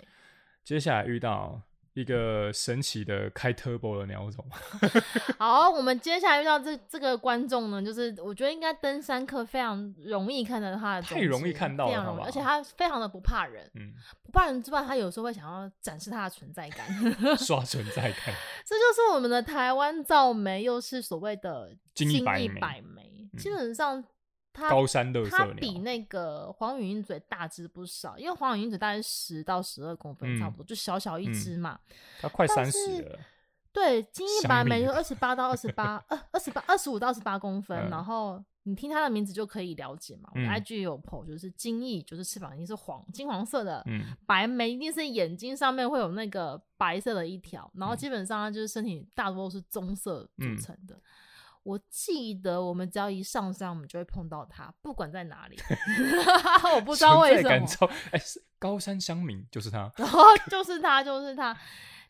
[0.63, 1.63] 接下来遇到。
[1.95, 4.45] 一个神奇的开 turbo 的鸟种。
[5.39, 16.87] 好，我们接下来遇到这这个观众呢，就是我觉得应该登山客非常容易看到他的，太容易看到了，非常容易，而且他非常的不怕人，嗯，不怕人之外，他有时候会想要展示他的存在感，
[17.37, 18.35] 刷存在感。
[18.65, 24.05] 这就是我们的台湾造梅，又是所谓的金一百眉，基本上。
[24.61, 31.81] 它高山乐色鸟，它比那个黄语鹰嘴大只不少，因为黄语鹰嘴大概十到十二公分，差不多，嗯、就小小一只嘛。
[32.21, 33.19] 它、嗯、快三十了。
[33.73, 37.79] 对，金翼白眉就二十八到二十八， 二，二十八、二十五到二十八公分。
[37.79, 40.29] 嗯、然后你听它的名字就可以了解嘛。
[40.35, 51.01] 我们 IG 有 po，就是金翼，就是翅膀一定是黄金黄色的，嗯、白眉一定是眼睛上面会有那个白色的一条，然后基本上它就是身体大多都是棕色组成的。
[51.63, 55.59] 嗯我记得我们只要一上山，我们就会碰到它，不管在哪里。
[56.75, 57.51] 我不知道为什么。
[58.13, 61.55] 哎、欸，高山乡民就是它，然后就是它，就是它。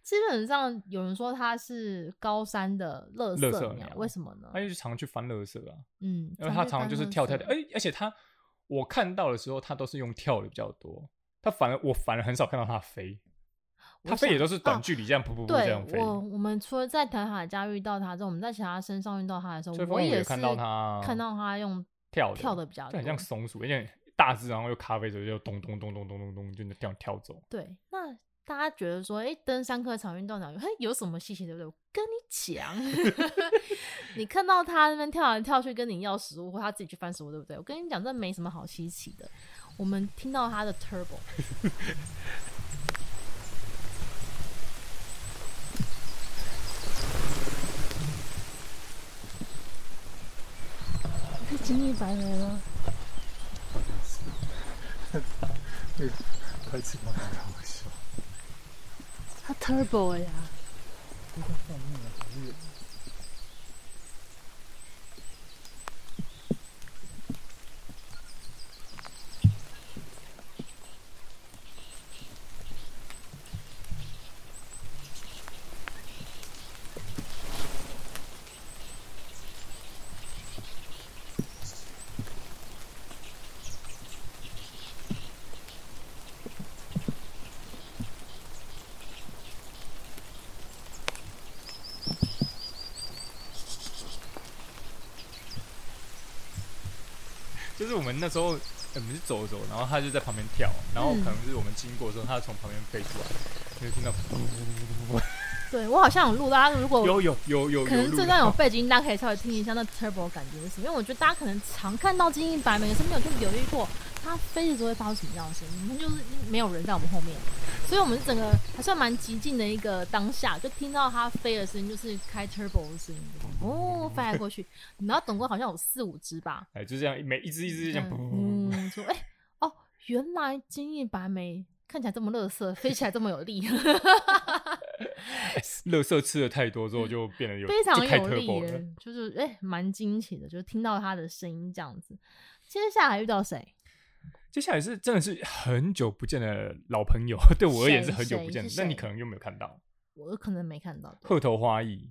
[0.02, 4.48] 基本上有人说它是高山的垃圾鸟，鸟为什么呢？
[4.52, 5.74] 它就常去翻乐色啊。
[5.98, 7.46] 嗯，因为它常常就是跳跳跳。
[7.48, 8.10] 哎、欸，而且它
[8.68, 11.10] 我看到的时候，它都是用跳的比较多。
[11.42, 13.20] 它反而我反而很少看到它飞。
[14.02, 15.98] 它飞也都是短距离这样噗噗噗这样飞。
[15.98, 27.42] 我我们除了在台海家遇到它之后，我们在其他身上遇到它的时候，我也是看到它看到它用跳跳的比较就，很像松鼠，而且大只，然后又咖啡色，就咚咚咚咚咚咚咚就那样跳走。
[27.48, 28.10] 对，那
[28.44, 31.66] 大家觉得说，哎，登山客常运到鸟，嘿，有什么稀奇对不对？
[31.66, 32.74] 我跟你讲，
[34.16, 37.56] 你看到它那边跳来跳去跟你要食物，或它自己去翻食物，对不对？
[37.56, 39.30] 我跟你讲，这没什么好稀奇的。
[39.76, 41.18] 我们听到它的 turbo。
[51.58, 52.60] 金翼白眉吗？
[56.70, 57.12] 快吃吗？
[57.14, 57.84] 好笑。
[59.44, 60.30] 他 turbo 呀。
[97.80, 98.60] 就是我们那时候，欸、
[98.96, 103.24] 我们是走走，然后他就在旁边跳，然后可能是我们经过的时候，他从旁边飞出来，
[103.80, 105.22] 就听到噗噗噗噗噗噗。
[105.72, 110.84] 对，我好像有录，大家如果有有有有，可能这段有背景音，大家可以稍微听一下那 turbo 感觉是什么。
[110.84, 113.88] 因为我觉得大家可能常看到精英白眉，可是没有去留意过
[114.22, 115.74] 它飞的时候会发出什么样的声音。
[115.82, 116.16] 我们就是
[116.50, 117.34] 没有人在我们后面，
[117.88, 123.22] 所以我们整个还算蛮激进的一个当下，就听到它飞的声音，就是开 turbo 的声音，
[123.62, 124.66] 哦，翻来过去。
[124.98, 129.24] 然后等过好像有四五只吧，哎，就这样，每一只一只这样，嗯，说哎、 欸、
[129.60, 129.72] 哦，
[130.06, 133.62] 原来金翼白眉看起来这么乐色，飞起来这么有力。
[135.86, 138.62] 垃圾吃的太多之后，就变得有 非常有力，
[138.98, 142.16] 就是哎，蛮惊奇的，就听到它的声音这样子。
[142.66, 143.74] 接下来遇到谁？
[144.50, 149.80] 接下来是真的是很久不见的老朋友，对我而言是很久不见的，但你可能又没有看到，
[150.14, 151.16] 我可能没看到。
[151.22, 152.10] 鹤头花翼。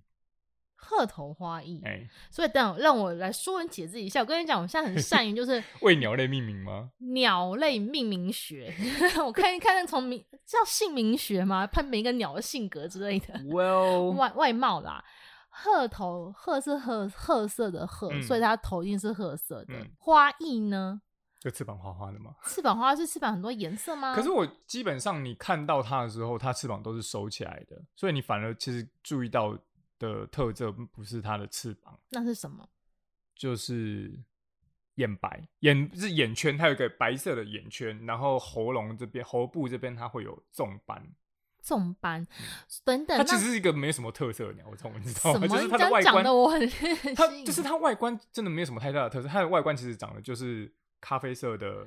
[0.82, 4.22] 鹤头花翼，哎，所以等让我来说文解字一下。
[4.22, 6.90] 我跟你讲，我现在很 善于就是为鸟类命名吗？
[7.00, 8.74] 鸟类命名学，
[9.24, 11.68] 我看一看那从名叫姓名学吗？
[11.68, 13.34] 判每一个鸟的性格之类的。
[13.40, 15.04] Well，外外貌啦，
[15.50, 19.74] 鹤头鹤是褐褐色的鹤，所以它头一定是褐色的。
[19.98, 21.02] 花翼呢，
[21.40, 22.36] 就翅膀花花的吗？
[22.44, 24.16] 翅膀花是翅膀很多颜色吗？
[24.16, 29.58] 可是我基本上你看到它的时候，它翅膀都是收起来的，所以你反而其实注意到
[30.00, 32.68] 的特征不是它的翅膀，那是什么？
[33.36, 34.20] 就是
[34.96, 41.14] 眼白，眼是眼圈，它有一个白色的眼圈，然后喉咙这边、喉部这边它会有重斑。
[41.62, 42.26] 重斑
[42.86, 45.46] 等等，它其实是一个没什么特色的鸟虫，你知道吗？
[45.46, 46.68] 就是它的外观，的我很
[47.14, 49.28] 它就是它外观真的没有什么太大的特色。
[49.28, 51.86] 它的外观其实长得就是咖啡色的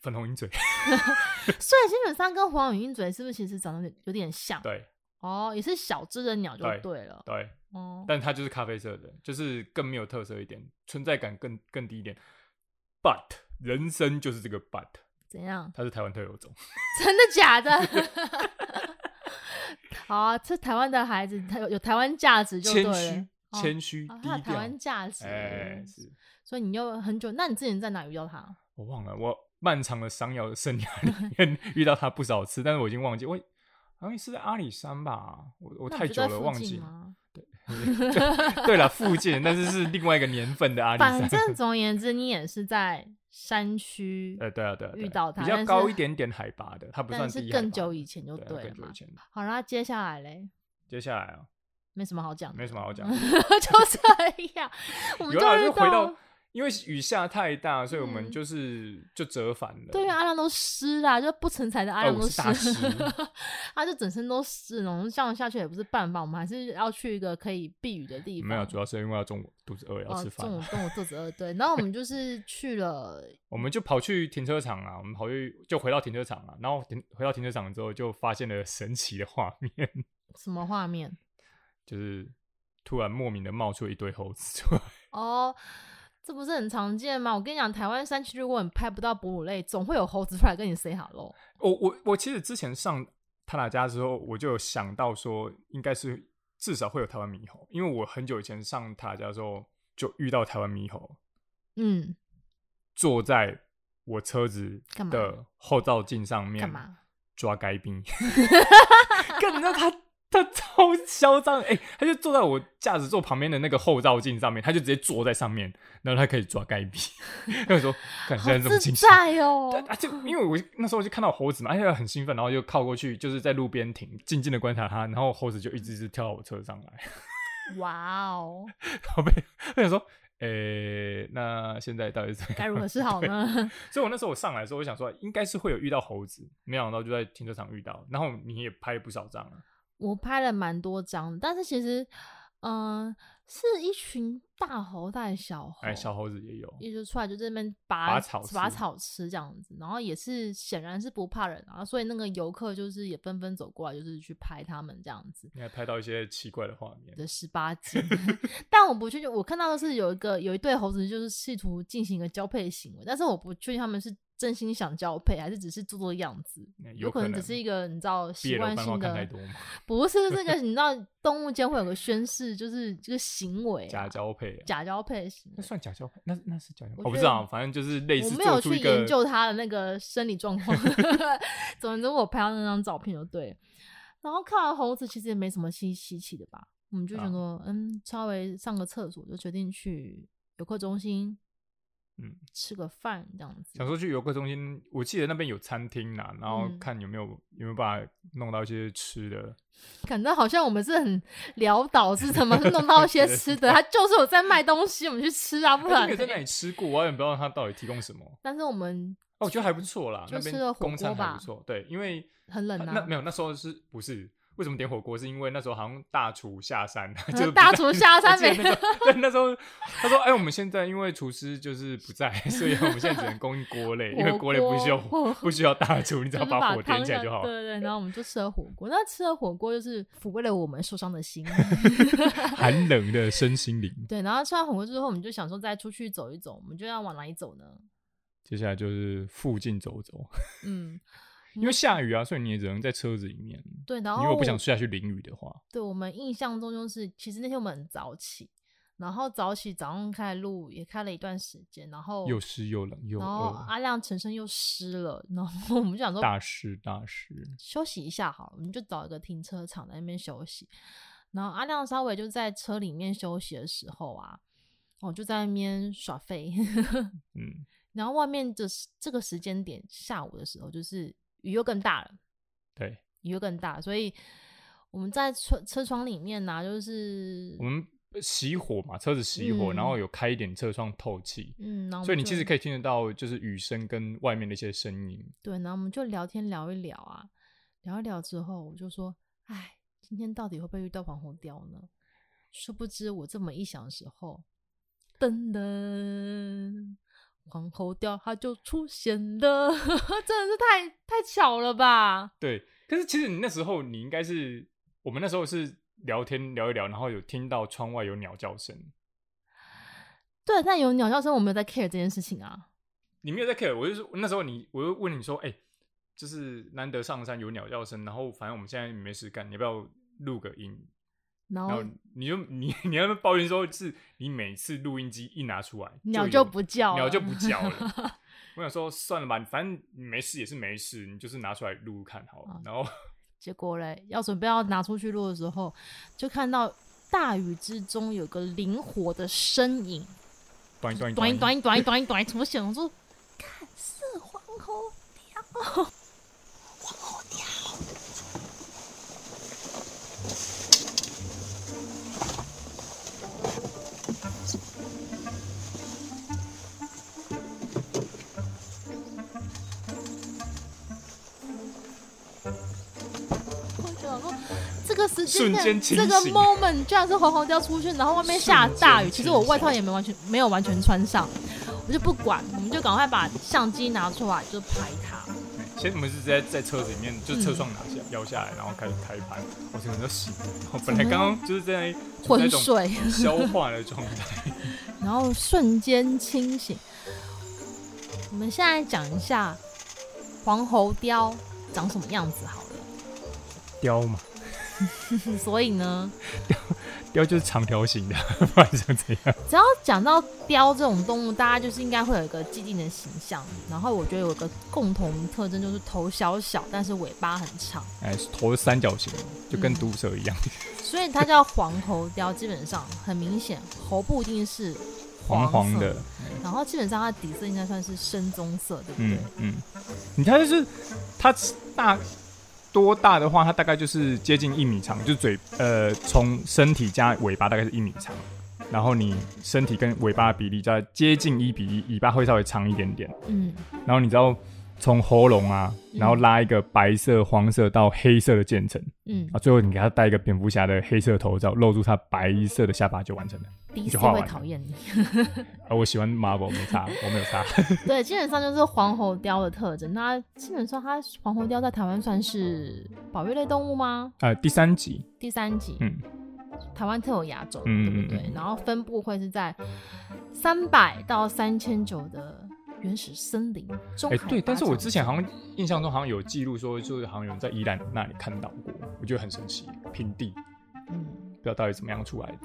[0.00, 4.62] 粉红鹰嘴，所以基本上跟黄羽鹰嘴是不是其实长得有点像？
[4.62, 4.86] 对，
[5.22, 12.16] 哦，也是小只的鸟就对了，对，哦，但它就是咖啡色的，就是更没有特色一点，存在感更更低一点。
[13.02, 14.88] But 人生就是这个 But。
[15.28, 15.72] 怎样？
[15.74, 16.52] 它是台湾特有种，
[17.02, 17.70] 真的假的？
[20.06, 23.28] 好啊，这台湾的孩子，他有有台湾价值就对了，谦虚，
[23.62, 26.12] 谦虚，低调，台湾价值，哎，是。
[26.44, 28.46] 所以你又很久，那你之前在哪遇到他？
[28.74, 33.38] 我忘了，我漫长的赏鸟的生涯 里面遇到他不少次，但是我已经忘记，我
[34.02, 36.82] 好像是在阿里山吧，我我太久了忘记。
[37.32, 37.42] 对
[38.66, 41.20] 对了，附近，但是是另外一个年份的阿里山。
[41.20, 43.08] 反 正总而言之，你也是在。
[43.34, 47.26] 山区，呃，对啊，对啊，遇到它比较高一点点海拔的，它不算。
[47.30, 48.64] 是更久以前就对了。
[48.64, 49.08] 更久以前。
[49.30, 50.46] 好，那接下来嘞？
[50.86, 51.40] 接下来啊，
[51.94, 53.16] 没什么好讲，没什么好讲，就
[53.88, 53.98] 这
[54.60, 54.70] 样。
[55.18, 56.14] 我们就回到。
[56.52, 59.90] 因为雨下太大，所以我们就是、嗯、就折返了。
[59.90, 63.28] 对，阿亮都湿啦，就不成才的阿亮都湿，哦、
[63.74, 68.48] 他就整身都湿，然后这样下去也不是办法，我们还是要去一个可以避雨的地方。
[68.50, 70.46] 没有，主要是因为要中午肚子饿要吃饭。
[70.46, 71.54] 中午 中午肚子饿，对。
[71.54, 79.72] 然后我们就是去了， 我们就跑去停车场啊，我们跑去就回到停车场啊，然后停回到停车场之后，就发现了神奇的画面。
[80.36, 81.16] 什么画面？
[81.86, 82.30] 就是
[82.84, 84.82] 突然莫名的冒出一堆猴子出来。
[85.12, 85.56] 哦。
[86.24, 87.34] 这不是很常见吗？
[87.34, 91.34] 我跟你讲，台湾山区如果你拍不到哺乳类，总会有猴子出来跟你 say hello。
[91.58, 93.04] 我我我其实之前上
[93.44, 99.64] 塔塔加的时候，我就有想到说，应该是至少会有台湾猕猴，因为我很久以前上塔塔家的时候
[99.96, 101.16] 就遇到台湾猕猴。
[101.74, 102.14] 嗯，
[102.94, 103.60] 坐在
[104.04, 104.80] 我车子
[105.10, 106.98] 的后照镜上面，干嘛？
[107.34, 108.00] 抓该兵。
[109.40, 109.72] 干嘛？
[109.72, 109.92] 他。
[110.32, 116.98] 他超嚣张，哎、欸，他就坐在我驾驶座旁边的那个后照镜上面，他就直接坐在上面，然后他可以抓该笔。
[117.68, 117.94] 那时候
[118.28, 119.70] 感觉这么精彩哦！
[119.86, 127.76] 啊，就因为我那时候就看到猴子嘛，而且很兴奋，然后就靠过去，就是在路边停，静静的观察它，然后猴子就一直一直跳到我车上来。
[127.76, 128.66] 哇哦！
[129.16, 129.32] 宝贝，
[129.76, 129.98] 我想说，
[130.40, 133.46] 呃、欸，那现在到底是该如何是好呢？
[133.90, 139.52] 所以，我那时候我上来的时候，我想说，应该是会有遇到猴子，没想到就在停车场遇到，然后你也拍了不少张了。
[140.02, 142.04] 我拍了蛮多张，但是其实，
[142.60, 155.50] 嗯、呃，是一群大猴带小猴，哎，小猴子也有，一直出来就在那边拔拔草拔草吃这样子，然后也是显然是不怕人啊，所以那个游客就是也纷纷走过来，就是去拍他们这样子。
[155.54, 158.02] 你还拍到一些奇怪的画面，的十八禁，
[158.68, 164.14] 但我不确定，我看到的是有一个有一对猴子就是试图进行一个交配行为，但是我不确定他们是。
[164.42, 166.68] 真心想交配，还是只是做做样子？
[166.96, 169.28] 有可能只是一个你知道习惯性的，
[169.86, 176.20] 不是这个你知道动物间会有个宣誓，就是这个行为假交配，假交配那算假交配？
[176.24, 177.02] 那那是假交配？
[177.04, 178.30] 我不知道，反正就是类似。
[178.30, 180.76] 我没有去研究他的那个生理状况，
[181.78, 183.56] 总之我拍到那张照片就对。
[184.22, 186.66] 然后看完猴子，其实也没什么稀稀奇的吧？
[186.90, 190.28] 我们就想说，嗯，稍微上个厕所，就决定去
[190.58, 191.38] 游客中心。
[192.18, 193.78] 嗯，吃个饭这样子。
[193.78, 199.54] 想说去游客中心，我记得那边有餐厅呐，然后看有没有、嗯、有没有办法弄到一些吃的。
[200.06, 201.20] 感觉好像我们是很
[201.56, 203.70] 潦倒，是怎么弄到一些吃的？
[203.72, 206.14] 他就是有在卖东西，我们去吃啊，不然。
[206.16, 208.20] 在那里吃过，我也不知道他到底提供什么。
[208.42, 211.62] 但是我们，哦，我觉得还不错啦，就吃了火锅吧，不错。
[211.66, 212.92] 对，因为很冷啊。
[212.94, 214.30] 那没有，那时候是不是？
[214.56, 215.16] 为什么点火锅？
[215.16, 218.54] 是因为那时候好像大厨下山， 就是大厨下山没？
[219.04, 219.56] 对，那时候
[220.00, 224.98] 他说：“哎、欸，我们现在因为厨师就是不在，所以我们现在只能供应锅类，因为锅类不需要
[225.40, 228.88] 不需要大厨，你只要把火点起来就好。”对对对，然后我们就吃了火锅。
[228.88, 231.46] 那吃了火锅就是抚慰了我们受伤的心，
[232.56, 233.90] 寒冷的身心灵。
[234.08, 237.64] 对，然后吃完火锅之后，我们就想说再出去走一走，我们就要往哪里走呢？
[238.44, 240.26] 接下来就是附近走走。
[240.64, 241.00] 嗯。
[241.54, 243.62] 因为下雨啊，所以你也只能在车子里面。
[243.86, 248.48] 对，然后如果不想下去淋雨的话，对，我们印象中就是，其实那天我们很早起，
[248.96, 260.68] 然后早起早上开路也开了一段时间，然后又湿又冷又，然后阿亮全身又湿了，然后 我们就想说大湿大湿，休息一下好了，我们就找一个停车场在那边休息。
[261.32, 264.38] 然后阿亮稍微就在车里面休息的时候啊，
[265.00, 266.52] 我就在那边耍废，
[267.34, 267.66] 嗯。
[267.94, 268.66] 然后外面的
[268.98, 272.10] 这个时间点下午的时候，就是雨又更大了，
[272.74, 274.12] 对，雨又更大，所以
[274.90, 285.24] 我们在车车窗里面呢、啊，就是我们熄火嘛，车子熄火，嗯、然后有开一点车窗透气，嗯，然后所以你其实可以听得到就是雨声跟外面的一些声音。
[285.42, 287.28] 对，然后我们就聊天聊一聊啊，
[287.82, 289.14] 聊一聊之后，我就说，
[289.46, 291.78] 哎，今天到底会不会遇到黄喉雕呢？
[292.50, 294.44] 殊不知我这么一想的时候，
[295.18, 296.96] 噔噔。
[297.48, 302.32] 黄喉貂它就出现了， 真的是太太巧了吧？
[302.38, 304.66] 对，可是其实你那时候你应该是，
[305.02, 308.76] 我们那时候是聊天聊一聊，然后有听到窗外有鸟叫声。
[310.44, 312.70] 对，但有鸟叫声，我没有在 care 这件事情啊。
[313.20, 315.60] 你没有在 care，我就是那时候你，我就问你说，哎、欸，
[316.16, 319.88] 就是难得上山有鸟叫声，然后反正我们现在没事干，你要不要
[320.18, 320.76] 录个音？
[321.54, 321.82] 然后
[322.14, 328.18] 你就你你要抱怨说，是你每次录音机一拿出来，鸟就不叫，鸟就不叫了。
[328.56, 332.60] 我想说算了吧，反正没事也是没事，你就是拿出来录录看好了。
[332.64, 332.86] 然后
[333.38, 335.74] 结果嘞，要准备要拿出去录的时候，
[336.16, 336.72] 就看到
[337.10, 340.06] 大雨之中有个灵活的身影，
[340.80, 342.64] 短短短短短短短出现。
[342.64, 342.90] 我说，
[343.38, 344.72] 看是黄喉
[365.08, 365.26] 貂。
[365.26, 371.28] 瞬间清醒，这个 moment 居然是黄喉貂出现，然后外面下大雨，其实我外套也没完全没有完全穿上，
[371.86, 375.18] 我就不管，我们就赶快把相机拿出来就拍它。
[375.76, 379.40] 其实我们是直接在车子里面，就车窗拿下摇、嗯、下来，然后开始开拍。
[379.72, 381.92] 我整个人都醒了，我本来刚刚就是在
[382.26, 384.52] 昏睡消化的状态，
[385.02, 386.78] 然后瞬间清醒。
[388.30, 389.56] 我们现在讲一下
[390.44, 391.34] 黄喉貂
[391.74, 392.68] 长什么样子好了。
[393.82, 394.18] 貂嘛。
[395.42, 396.10] 所以呢，
[396.48, 396.56] 雕
[397.12, 398.16] 雕就是长条形的，
[398.54, 399.34] 不然怎样？
[399.48, 403.42] 只要讲到雕这种动物，大家就是应该会有一个既定的形象。
[403.70, 407.84] 然后我觉得有个共同特征，就是头小小，但是尾巴很长。
[408.02, 409.12] 哎，头是三角形，
[409.50, 410.36] 就跟毒蛇一样。
[410.44, 410.50] 嗯、
[410.82, 414.74] 所以它叫黄喉雕，基本上很明显，喉部一定是
[415.26, 415.96] 黄，黄黄的。
[416.42, 419.18] 然后基本上它底色应该算是深棕色，对不对？
[419.36, 419.82] 嗯，嗯
[420.16, 420.66] 你看，就是
[421.18, 421.34] 它
[421.76, 421.98] 大。
[422.72, 428.14] 多大的话，它大概就是接近一米长，就嘴呃，从身体加尾巴大概是一米长，
[428.70, 433.10] 然后你身体跟尾巴的比例在接近一比一，尾巴会稍微长一点点。
[433.26, 433.52] 嗯，
[433.86, 434.34] 然后你知道
[434.82, 443.46] 从喉咙啊，然后拉一个白色、黄色到黑色的渐层，嗯，啊，最后你给他戴一个蝙蝠侠的黑色头罩，露出他白色的下巴就完成了。
[443.72, 444.74] 第一次会讨厌你。
[445.68, 447.44] 啊，我喜欢 Marvel，没差， 我没有差。
[447.86, 449.94] 对，基本上就是黄喉貂的特征。
[449.94, 454.12] 那基本上，它黄喉貂在台湾算是保育类动物吗？
[454.18, 455.06] 呃，第三级。
[455.20, 455.76] 第三级。
[455.78, 455.96] 嗯。
[456.74, 458.32] 台湾特有亚种，对不对？
[458.34, 459.54] 然后分布会是在
[460.32, 462.44] 三百到三千九的
[462.82, 463.66] 原始森林
[463.96, 464.10] 中。
[464.10, 465.24] 哎，对，但是我之前好像
[465.56, 470.34] 印象中好像有记录说，就是好像有人在宜兰那里看到过，我觉得很神奇，平地。
[470.90, 471.06] 嗯。
[471.42, 472.38] 不知道到底怎么样出来的。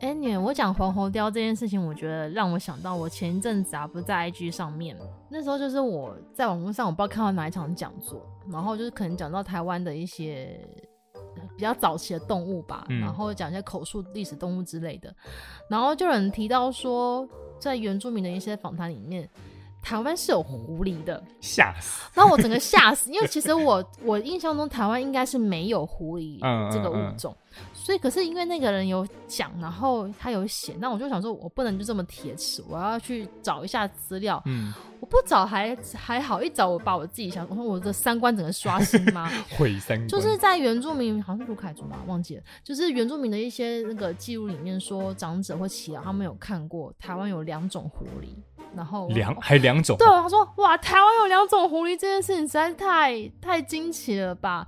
[0.00, 4.94] 哎，你我讲黄喉貂这件事情，我觉得让我想到我前一阵子啊，不是在 IG 上面，
[5.30, 8.20] 那时候就是我在网络上，我不知道看到哪一场讲座，
[8.52, 10.60] 然后就是可能讲到台湾的一些
[11.56, 15.10] 比较早期的动物吧，嗯、然后讲一些口述历史动物之类的，
[15.70, 17.26] 然后就有人提到说，
[17.58, 19.26] 在原住民的一些访谈里面。
[19.86, 22.02] 台湾是有狐狸的，吓死！
[22.12, 26.40] 然后我整个吓死，因为其实我我印象中台湾应该是没有狐狸
[26.72, 27.45] 这个物种，嗯嗯嗯、
[27.86, 34.42] 所以可是因为那个人有讲，然后他有写，那我就想说，我不能就这么铁齿，我要去找一下资料。
[34.46, 39.30] 嗯，我不找还还好，一找我把我自己想，我说我的三观整个刷新吗？
[39.56, 40.08] 毁三观。
[40.08, 48.30] 就是在原住民，好像是卢凯族嘛，忘记了，就是原住民的一些那个记录里面说，长者或耆老他们有看过台湾有两种狐狸。
[48.74, 54.66] 然后两还两种，对，他说哇，台湾有两种狐狸，这件事情实在是太太惊奇了吧。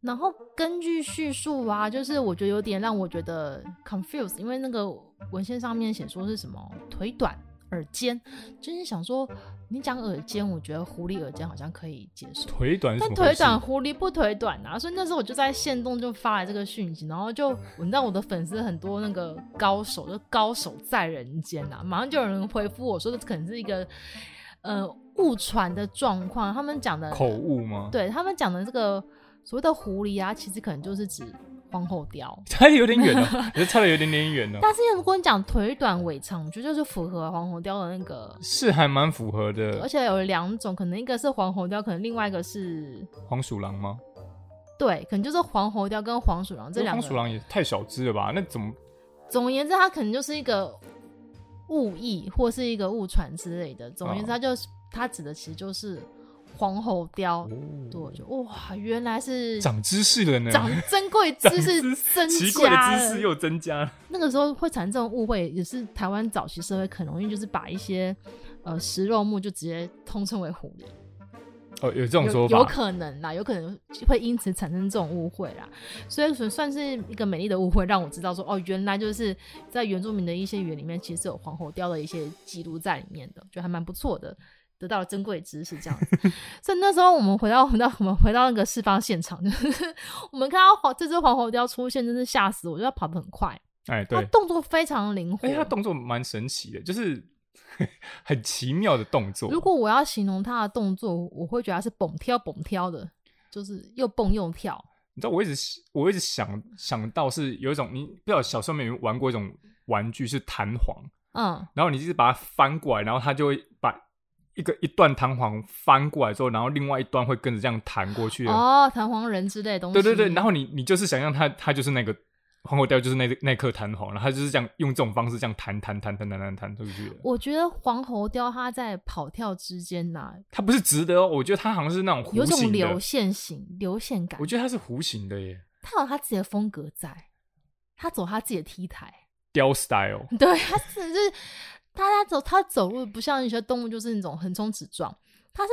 [0.00, 4.88] 然后根据叙述啊，就是我觉得有点让我觉得 confused，因为那个
[5.32, 7.36] 文献上面写说是什么腿短。
[7.70, 8.18] 耳尖，
[8.62, 9.28] 就是想说，
[9.68, 12.48] 你讲耳尖，我觉得狐狸耳尖好像可以接受。
[12.48, 14.78] 腿短，但腿短，狐狸不腿短啊！
[14.78, 23.86] 所以那时候我就在线动就发了这个讯息，然后就你知道我的粉丝很多那个高手，就高手在人间啊，马上就有人回复我说，这可能是一个
[24.62, 27.90] 呃误传的状况，他们讲的口误吗？
[27.92, 29.04] 对他们讲的这个
[29.48, 31.24] 所谓的狐狸啊，其实可能就是指
[31.70, 34.58] 黄喉貂，差的有点远哦，也是差的有点点远哦。
[34.60, 39.80] 但是如果你讲腿短尾长，我觉得就是符合黄喉貂的那个，是还蛮符合的。
[39.80, 43.98] 而且有两种，可能一个是黄喉貂，可能另外一个是黄鼠狼吗？
[44.78, 47.00] 对，可能就是黄喉貂跟黄鼠狼这两个。
[47.00, 48.30] 黄鼠狼也太小只了吧？
[48.34, 48.70] 那怎么？
[49.30, 50.70] 总而言之，它可能就是一个
[51.70, 53.90] 误译或是一个误传之类的。
[53.92, 55.98] 总而言之，它就是、哦、它指的其实就是。
[56.58, 57.48] 黄喉貂，哦、
[57.88, 61.80] 对，就哇，原来是长知识了呢，长珍贵知识
[62.12, 63.92] 增加，奇怪的知识又增加了。
[64.08, 68.14] 那个时候会产生这种误会，也是台湾早期社会很容易就是把一些
[68.64, 70.82] 呃食肉目就直接通称为狐狸。
[71.80, 73.78] 哦，有这种说法，有，有可能啦，有可能
[74.08, 75.68] 会因此产生这种误会啦。
[76.08, 79.36] 所以说算是一个美丽的误会，让我知道说哦，原来就是
[79.70, 84.36] 在原住民的一些语言里面，其实有黄喉貂的一些记录在里面的，就还蛮不错的。
[84.78, 86.06] 得到了珍贵知识，这样子。
[86.62, 89.66] 所以那时候我们回到回到我们回到那个事发现场，就是
[90.30, 92.78] 我们看到黄这只黄喉貂出现，真是吓死我！
[92.78, 97.20] 就它跑得很快，哎，对，它动作非常灵活，哎，它动作蛮神奇的，就是
[98.22, 99.50] 很奇妙的动作。
[99.50, 103.10] 如果我要形容它的动作，我会觉得它是蹦跳蹦跳的，
[103.50, 104.82] 就是又蹦又跳。
[105.14, 109.52] 你知道，我一直我一直想想到是有一种，你不知道小时候没有玩过一种
[109.86, 110.96] 玩具是弹簧，
[111.32, 114.04] 嗯，然后你就是把它翻过来，然后它就会把。
[114.58, 119.94] 一个一段弹簧翻过来之后，然后另外一端会跟着这样弹过去哦，弹簧人之类的东西。
[119.94, 122.12] 对对对，然后你你就是想象它，它就是那个
[122.64, 127.16] 黄喉貂，就是那那颗弹簧，然后它就是这样用这种方式这样弹弹弹弹弹弹弹出去。
[127.22, 134.40] 我觉得黄喉雕它在跑跳之间呐，它不是直的哦，我觉得它好像是那种弧形，有种流线型、流线感。
[134.40, 137.26] 我觉得它是弧形的耶，它有它自己的风格在，
[137.96, 139.14] 它走它自己的 T 台，
[139.52, 140.26] 雕 style。
[140.36, 141.32] 对，他是就是。
[141.98, 145.12] 它它走它走路不像一些动物，就是那种横冲直撞，
[145.52, 145.70] 它是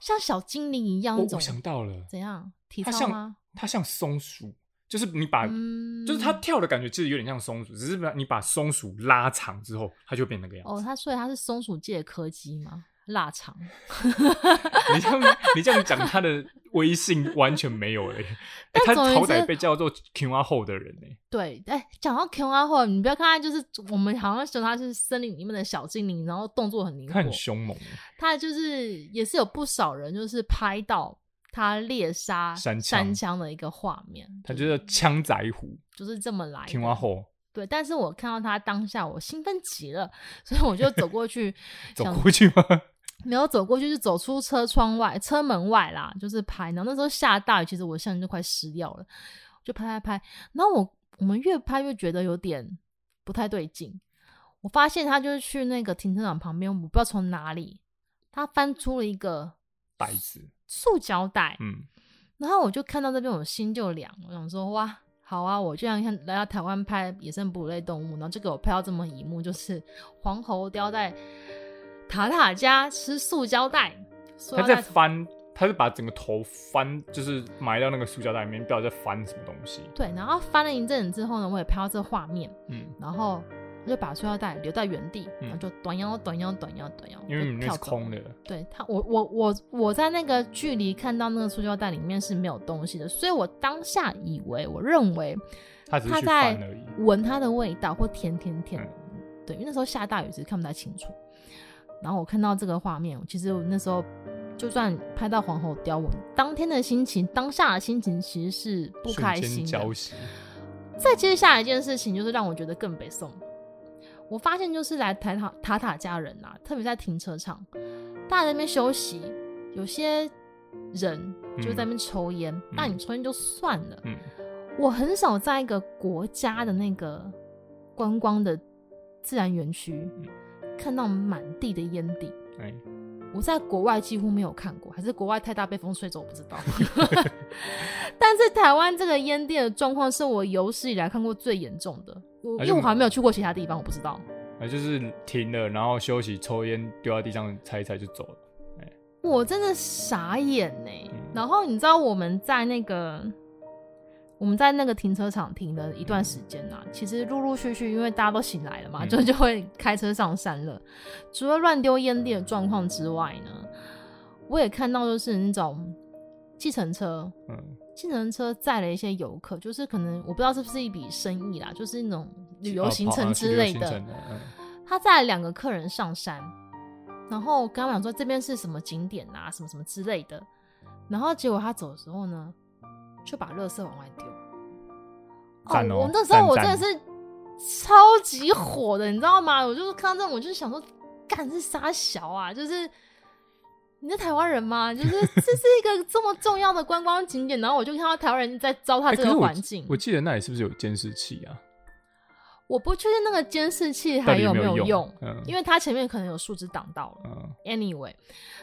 [0.00, 1.36] 像小精灵一样那种。
[1.36, 2.50] 我想到了，怎样？
[2.70, 3.36] 体操吗？
[3.54, 4.54] 它像松鼠，
[4.88, 10.72] 就是你把，嗯、就是它跳的感觉，其实有点像松鼠，只是把你把松鼠拉长之后，它就变那个样子。
[10.72, 12.82] 哦，它所以它是松鼠界的柯基吗？
[13.10, 13.56] 腊肠，
[14.94, 18.24] 你这样你这样讲，他的威信完全没有 嘞。
[18.72, 21.06] 他好歹被叫做 King 阿后的人呢。
[21.28, 27.76] 对，哎，讲到 King 阿后，你不要看他，就是我们好像说他是森林里面的小精灵，然后动作很灵活，他很凶猛。
[28.18, 31.18] 他就是也是有不少人就是拍到
[31.50, 34.26] 他猎杀山山枪的一个画面。
[34.44, 37.24] 他就是枪仔虎，就是这么来 King 阿后。
[37.52, 40.08] 对，但是我看到他当下，我兴奋极了，
[40.44, 41.52] 所以我就走过去，
[41.96, 42.64] 走过去吗？
[43.24, 46.72] 没有走过去，就走出车窗外、车门外啦，就是拍。
[46.72, 49.06] 然后那时候下大雨，其实我相机就快湿掉了，
[49.64, 50.22] 就拍拍拍。
[50.52, 52.78] 然后我我们越拍越觉得有点
[53.24, 54.00] 不太对劲。
[54.62, 57.80] 我发现他就是去那个停车场旁边，我不知道从哪里，
[58.30, 59.52] 他翻出了一个
[59.96, 61.56] 袋子，塑胶袋。
[61.60, 61.84] 嗯，
[62.38, 64.10] 然后我就看到这边，我心就凉。
[64.28, 69.82] 我想说，哇，好啊，我这样看来到台湾拍野生哺乳类动物，然后就给我拍到这么一幕，就是
[70.22, 71.14] 黄喉貂在。
[72.10, 73.92] 塔塔家吃塑胶袋，
[74.56, 79.82] 他在翻，他是把整个头翻，就是埋到那个塑胶袋里面，不知道在翻什么东西。
[79.94, 83.40] 对，然后翻了一阵子之后呢，我也拍到这个画面，嗯，然后
[83.84, 88.18] 我就把塑胶袋留在原地，嗯、然后就短腰短腰短腰短腰，因为里面是空的。
[88.42, 95.36] 对他，我我我我在那个距离看到那个塑胶袋里面是没有东西的，所以我当下以为，我认为
[95.86, 96.58] 他在
[96.98, 98.82] 闻它的味道或舔舔舔，
[99.14, 101.06] 嗯、对，因为那时候下大雨，其实看不太清楚。
[102.02, 104.04] 然后我看到这个画面，其实我那时候
[104.56, 109.78] 就算拍到皇后雕，我当天的心情，当下的心情其实是不开心的。
[110.98, 113.30] 再接下来一件事情，就是让我觉得更北宋。
[114.28, 117.64] 我发现就是来塔塔塔塔家人啊，特别在停车场，
[118.28, 119.20] 大家在那边休息，
[119.74, 120.30] 有些
[120.92, 122.54] 人就在那边抽烟。
[122.54, 124.16] 嗯、那你抽烟就算了，嗯、
[124.78, 127.28] 我很少在一个国家的那个
[127.94, 128.58] 观光的
[129.22, 129.92] 自然园区。
[130.16, 130.24] 嗯
[130.80, 132.74] 看到满地的烟蒂，欸、
[133.34, 136.56] 我在国外几乎没有看过，还是国外太大被风吹走，我不知道。
[138.18, 144.18] 但是台湾这个烟蒂的状况是我有史以来看过最严重的，因为我好像没有去过其他地方，我不知道。
[144.58, 148.34] 啊，就是停了，然后休息，抽烟，丢在地上，踩一踩就走了。
[148.80, 150.90] 欸、我真的傻眼呢。
[151.12, 153.22] 嗯、然后你知道我们在那个。
[154.40, 160.80] 我们在那个停车场停了一段时间呐、啊，其实陆陆续续，因为大家都醒来了嘛，就 就会开车上山了。
[161.30, 163.50] 除了乱丢烟蒂的状况之外呢，
[164.48, 165.94] 我也看到就是那种
[166.56, 167.56] 计程车，嗯，
[167.94, 172.26] 计程车载了一些游客，就是可能我不知道是不是一笔生意啦，就是那种
[172.62, 174.02] 旅游行程之类的。
[174.86, 176.42] 他载了两个客人上山，
[177.28, 180.42] 然后刚刚讲说这边是什么景点啊，什么什么之类的，
[181.08, 182.52] 然后结果他走的时候呢，
[183.24, 184.26] 就把垃圾往外丢。
[185.68, 185.98] 赞哦！
[186.00, 187.00] 我那时候我真的是
[187.84, 189.64] 超级火的，你知道吗？
[189.64, 190.82] 我就是看到这种，我就想说，
[191.28, 192.52] 干是啥小啊！
[192.52, 192.88] 就是
[194.00, 194.92] 你是台湾人吗？
[194.92, 199.92] 就是这是一个这么重要的观光景点，然后我就看到台湾人在糟蹋这个环境、欸我。
[199.92, 201.54] 我记得那里是不是有监视器啊？
[202.70, 207.30] 我不确定那个监视器还有没有用，有用嗯、因为它前面可能有树枝挡到了。
[207.34, 208.14] 嗯、anyway，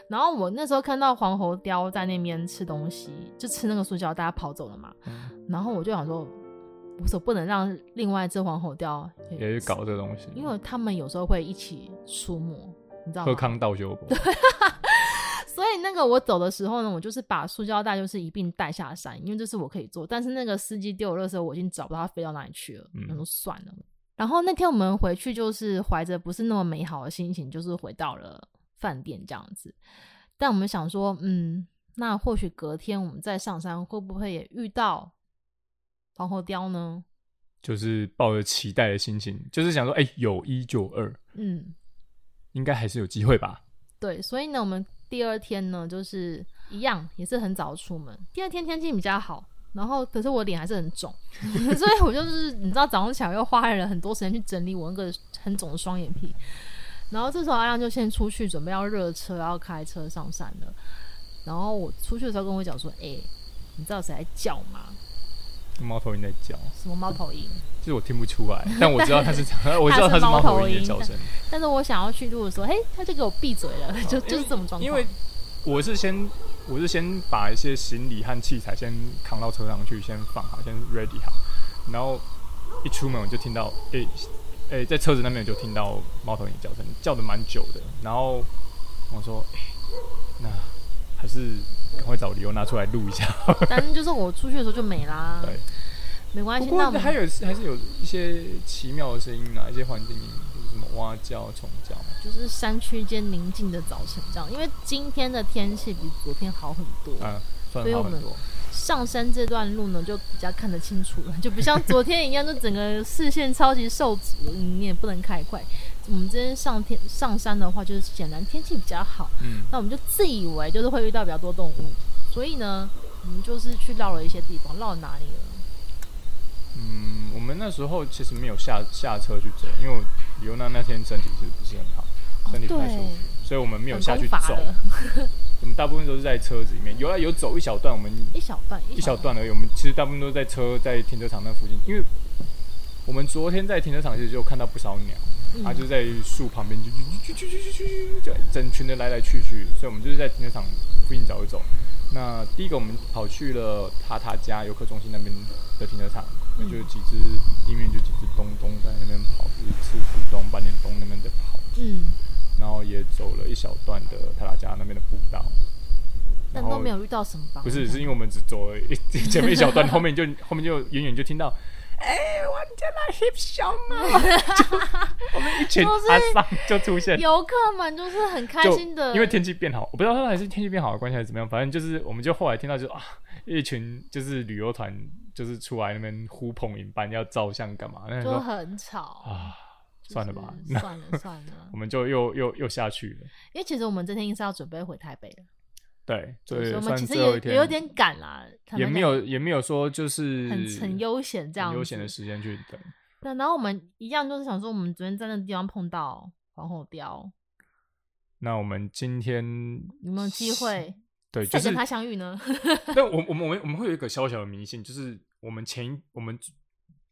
[0.08, 4.94] 然后我那时候看到黄喉貂在那边吃东西，就吃那个塑胶，大家跑走了嘛。
[5.04, 6.26] 嗯、然后我就想说，
[7.02, 12.54] 我说不能让另外一只黄喉貂也去搞这个东西，因为他们有时候会一起出没，
[13.04, 13.26] 你知道吗？
[13.26, 14.16] 喝康道修 对，
[15.46, 20.06] 所以那个我走的时候呢，我就是把塑胶袋就是一并带下山，因为这是我可以做。
[20.06, 22.88] 但是那个司机丢我垃圾，我已经找不到他飞到哪里去了。
[22.94, 23.72] 嗯，我说算了。
[24.18, 29.72] 然后那天我们回去，就是怀着不是那么美好的心情，就是回到了饭店这样子。
[30.36, 31.64] 但我们想说，嗯，
[31.94, 35.12] 那或许隔天我们再上山，会不会也遇到
[36.16, 37.04] 黄喉雕呢？
[37.62, 41.72] 就是抱着期待的心情，就是想说，哎、欸，有一就二，嗯，
[42.50, 43.62] 应该还是有机会吧？
[44.00, 48.18] 对，所以呢，我们第二天呢，就是一样，也是很早出门。
[48.32, 49.48] 第二天天气比较好。
[49.74, 51.14] 然后，可是我脸还是很肿，
[51.76, 55.12] 所以我就是你知道，早上起来又花了很多时间去整理我那个
[55.42, 56.34] 很肿的双眼皮。
[57.10, 60.72] 然后这时候阿亮就先出去准备要热车，要开车上山了。
[61.44, 63.24] 然后我出去的时候跟我讲说：“哎、欸，
[63.76, 64.86] 你知道谁在叫吗？”
[65.80, 66.58] 猫头鹰在叫。
[66.82, 67.48] 什么猫头鹰？
[67.80, 69.42] 就是我听不出来， 但我知道它是，
[69.80, 71.16] 我知道它是猫头鹰的叫声。
[71.50, 74.82] 但是我想要去录的时候，嘿，他就给我闭嘴了，就就是这种状况。
[74.82, 75.06] 因为
[75.64, 76.28] 我是先。
[76.68, 78.92] 我是先把一些行李和器材先
[79.24, 81.32] 扛到车上去，先放好，先 ready 好。
[81.90, 82.20] 然后
[82.84, 84.08] 一出门我就听到，诶、欸、
[84.70, 87.80] 诶、欸，在车子那边就听到猫头鹰叫声，叫的蛮久的。
[88.02, 88.44] 然后
[89.10, 89.58] 我说，欸、
[90.40, 90.48] 那
[91.16, 91.52] 还是
[91.96, 93.26] 赶快找理由拿出来录一下。
[93.66, 95.40] 但是就是我出去的时候就没啦。
[95.42, 95.58] 对，
[96.34, 96.68] 没关系。
[96.68, 100.30] 不过还有还是有一些奇妙的声音啊，一些环境音，
[100.96, 101.94] 蛙叫、虫叫。
[102.24, 104.50] 就是山区间宁静的早晨，这样。
[104.52, 107.40] 因为今天的天气比昨天好很多，啊，
[107.72, 108.20] 算好很多。
[108.20, 108.34] 所以我们
[108.70, 115.62] 上山这段路呢，就比较看得清楚了， 就不像昨天一样，就整个视线超级受阻，你也不能开快。
[116.06, 121.92] 我们今天上天上山的话，就是显然天气比较好，嗯，那我们就自以为就是会遇到比较多动物，
[122.32, 122.88] 所以呢，
[123.22, 125.47] 我们就是去绕了一些地方，绕到哪里了？
[126.78, 130.00] 嗯，我们那时候其实没有下下车去走，因为
[130.42, 132.04] 尤娜那天身体是不是很好？
[132.50, 133.10] 身体不太舒服，
[133.44, 134.56] 所以我们没有下去走。
[135.60, 139.50] 我们大部分都是在车子里面，有啊有走一小段，我们一小段一小段而已。
[139.50, 142.02] 我们其实大部分都在车在停车场那附近，因为
[143.04, 145.16] 我们昨天在停车场其实就看到不少鸟，
[145.64, 146.88] 它就在树旁边就
[147.26, 150.64] 就就就就就就整群的来来去去，所以我们就是在停车场
[151.08, 151.60] 附近走一走。
[152.12, 155.34] 那第一个我们跑去了塔塔加游客中心那边
[155.78, 156.24] 的停车场，
[156.58, 157.16] 那就几只
[157.66, 162.10] 地面就几只东东在那边跑，就是赤腹东、半点东那边在跑，嗯。
[162.58, 165.44] 然后也走了一小段的泰拉加那边的步道，
[166.52, 167.60] 但都没有遇到什么吧？
[167.62, 168.96] 不是，是因为我们只走了一
[169.30, 171.54] 前面一小段，后面就后面就远远就听到，
[171.98, 175.14] 哎、欸，我天哪，hip 熊啊！
[175.34, 183.00] 我们一群阿桑就出现，游客们就是很开心的，因为天气变好，我不知道他还是天气变好的关系还是怎么样，反正就是我们就后来听到就啊，
[183.44, 184.92] 一群就是旅游团
[185.38, 189.54] 就是出来那边呼朋引伴要照相干嘛，那就很吵啊。
[190.02, 193.20] 算了吧，算了 算了，我们就又又又下去了。
[193.52, 195.44] 因为其实我们这天应是要准备回台北了。
[196.04, 198.44] 对，所以我们其实也也有点赶啦，
[198.76, 202.80] 也没有也没有说就是很很悠闲这样悠闲的时间去等。
[203.20, 207.30] 对，然后我们一样就是想说，我们昨天在那个地方碰到黄喉貂，
[208.38, 209.44] 那我们今天
[210.02, 210.94] 有没有机会？
[211.30, 212.40] 对，就是跟他相遇呢？
[212.96, 216.38] 但我我们我们我们会有一个小小的迷信，就是我们前我们。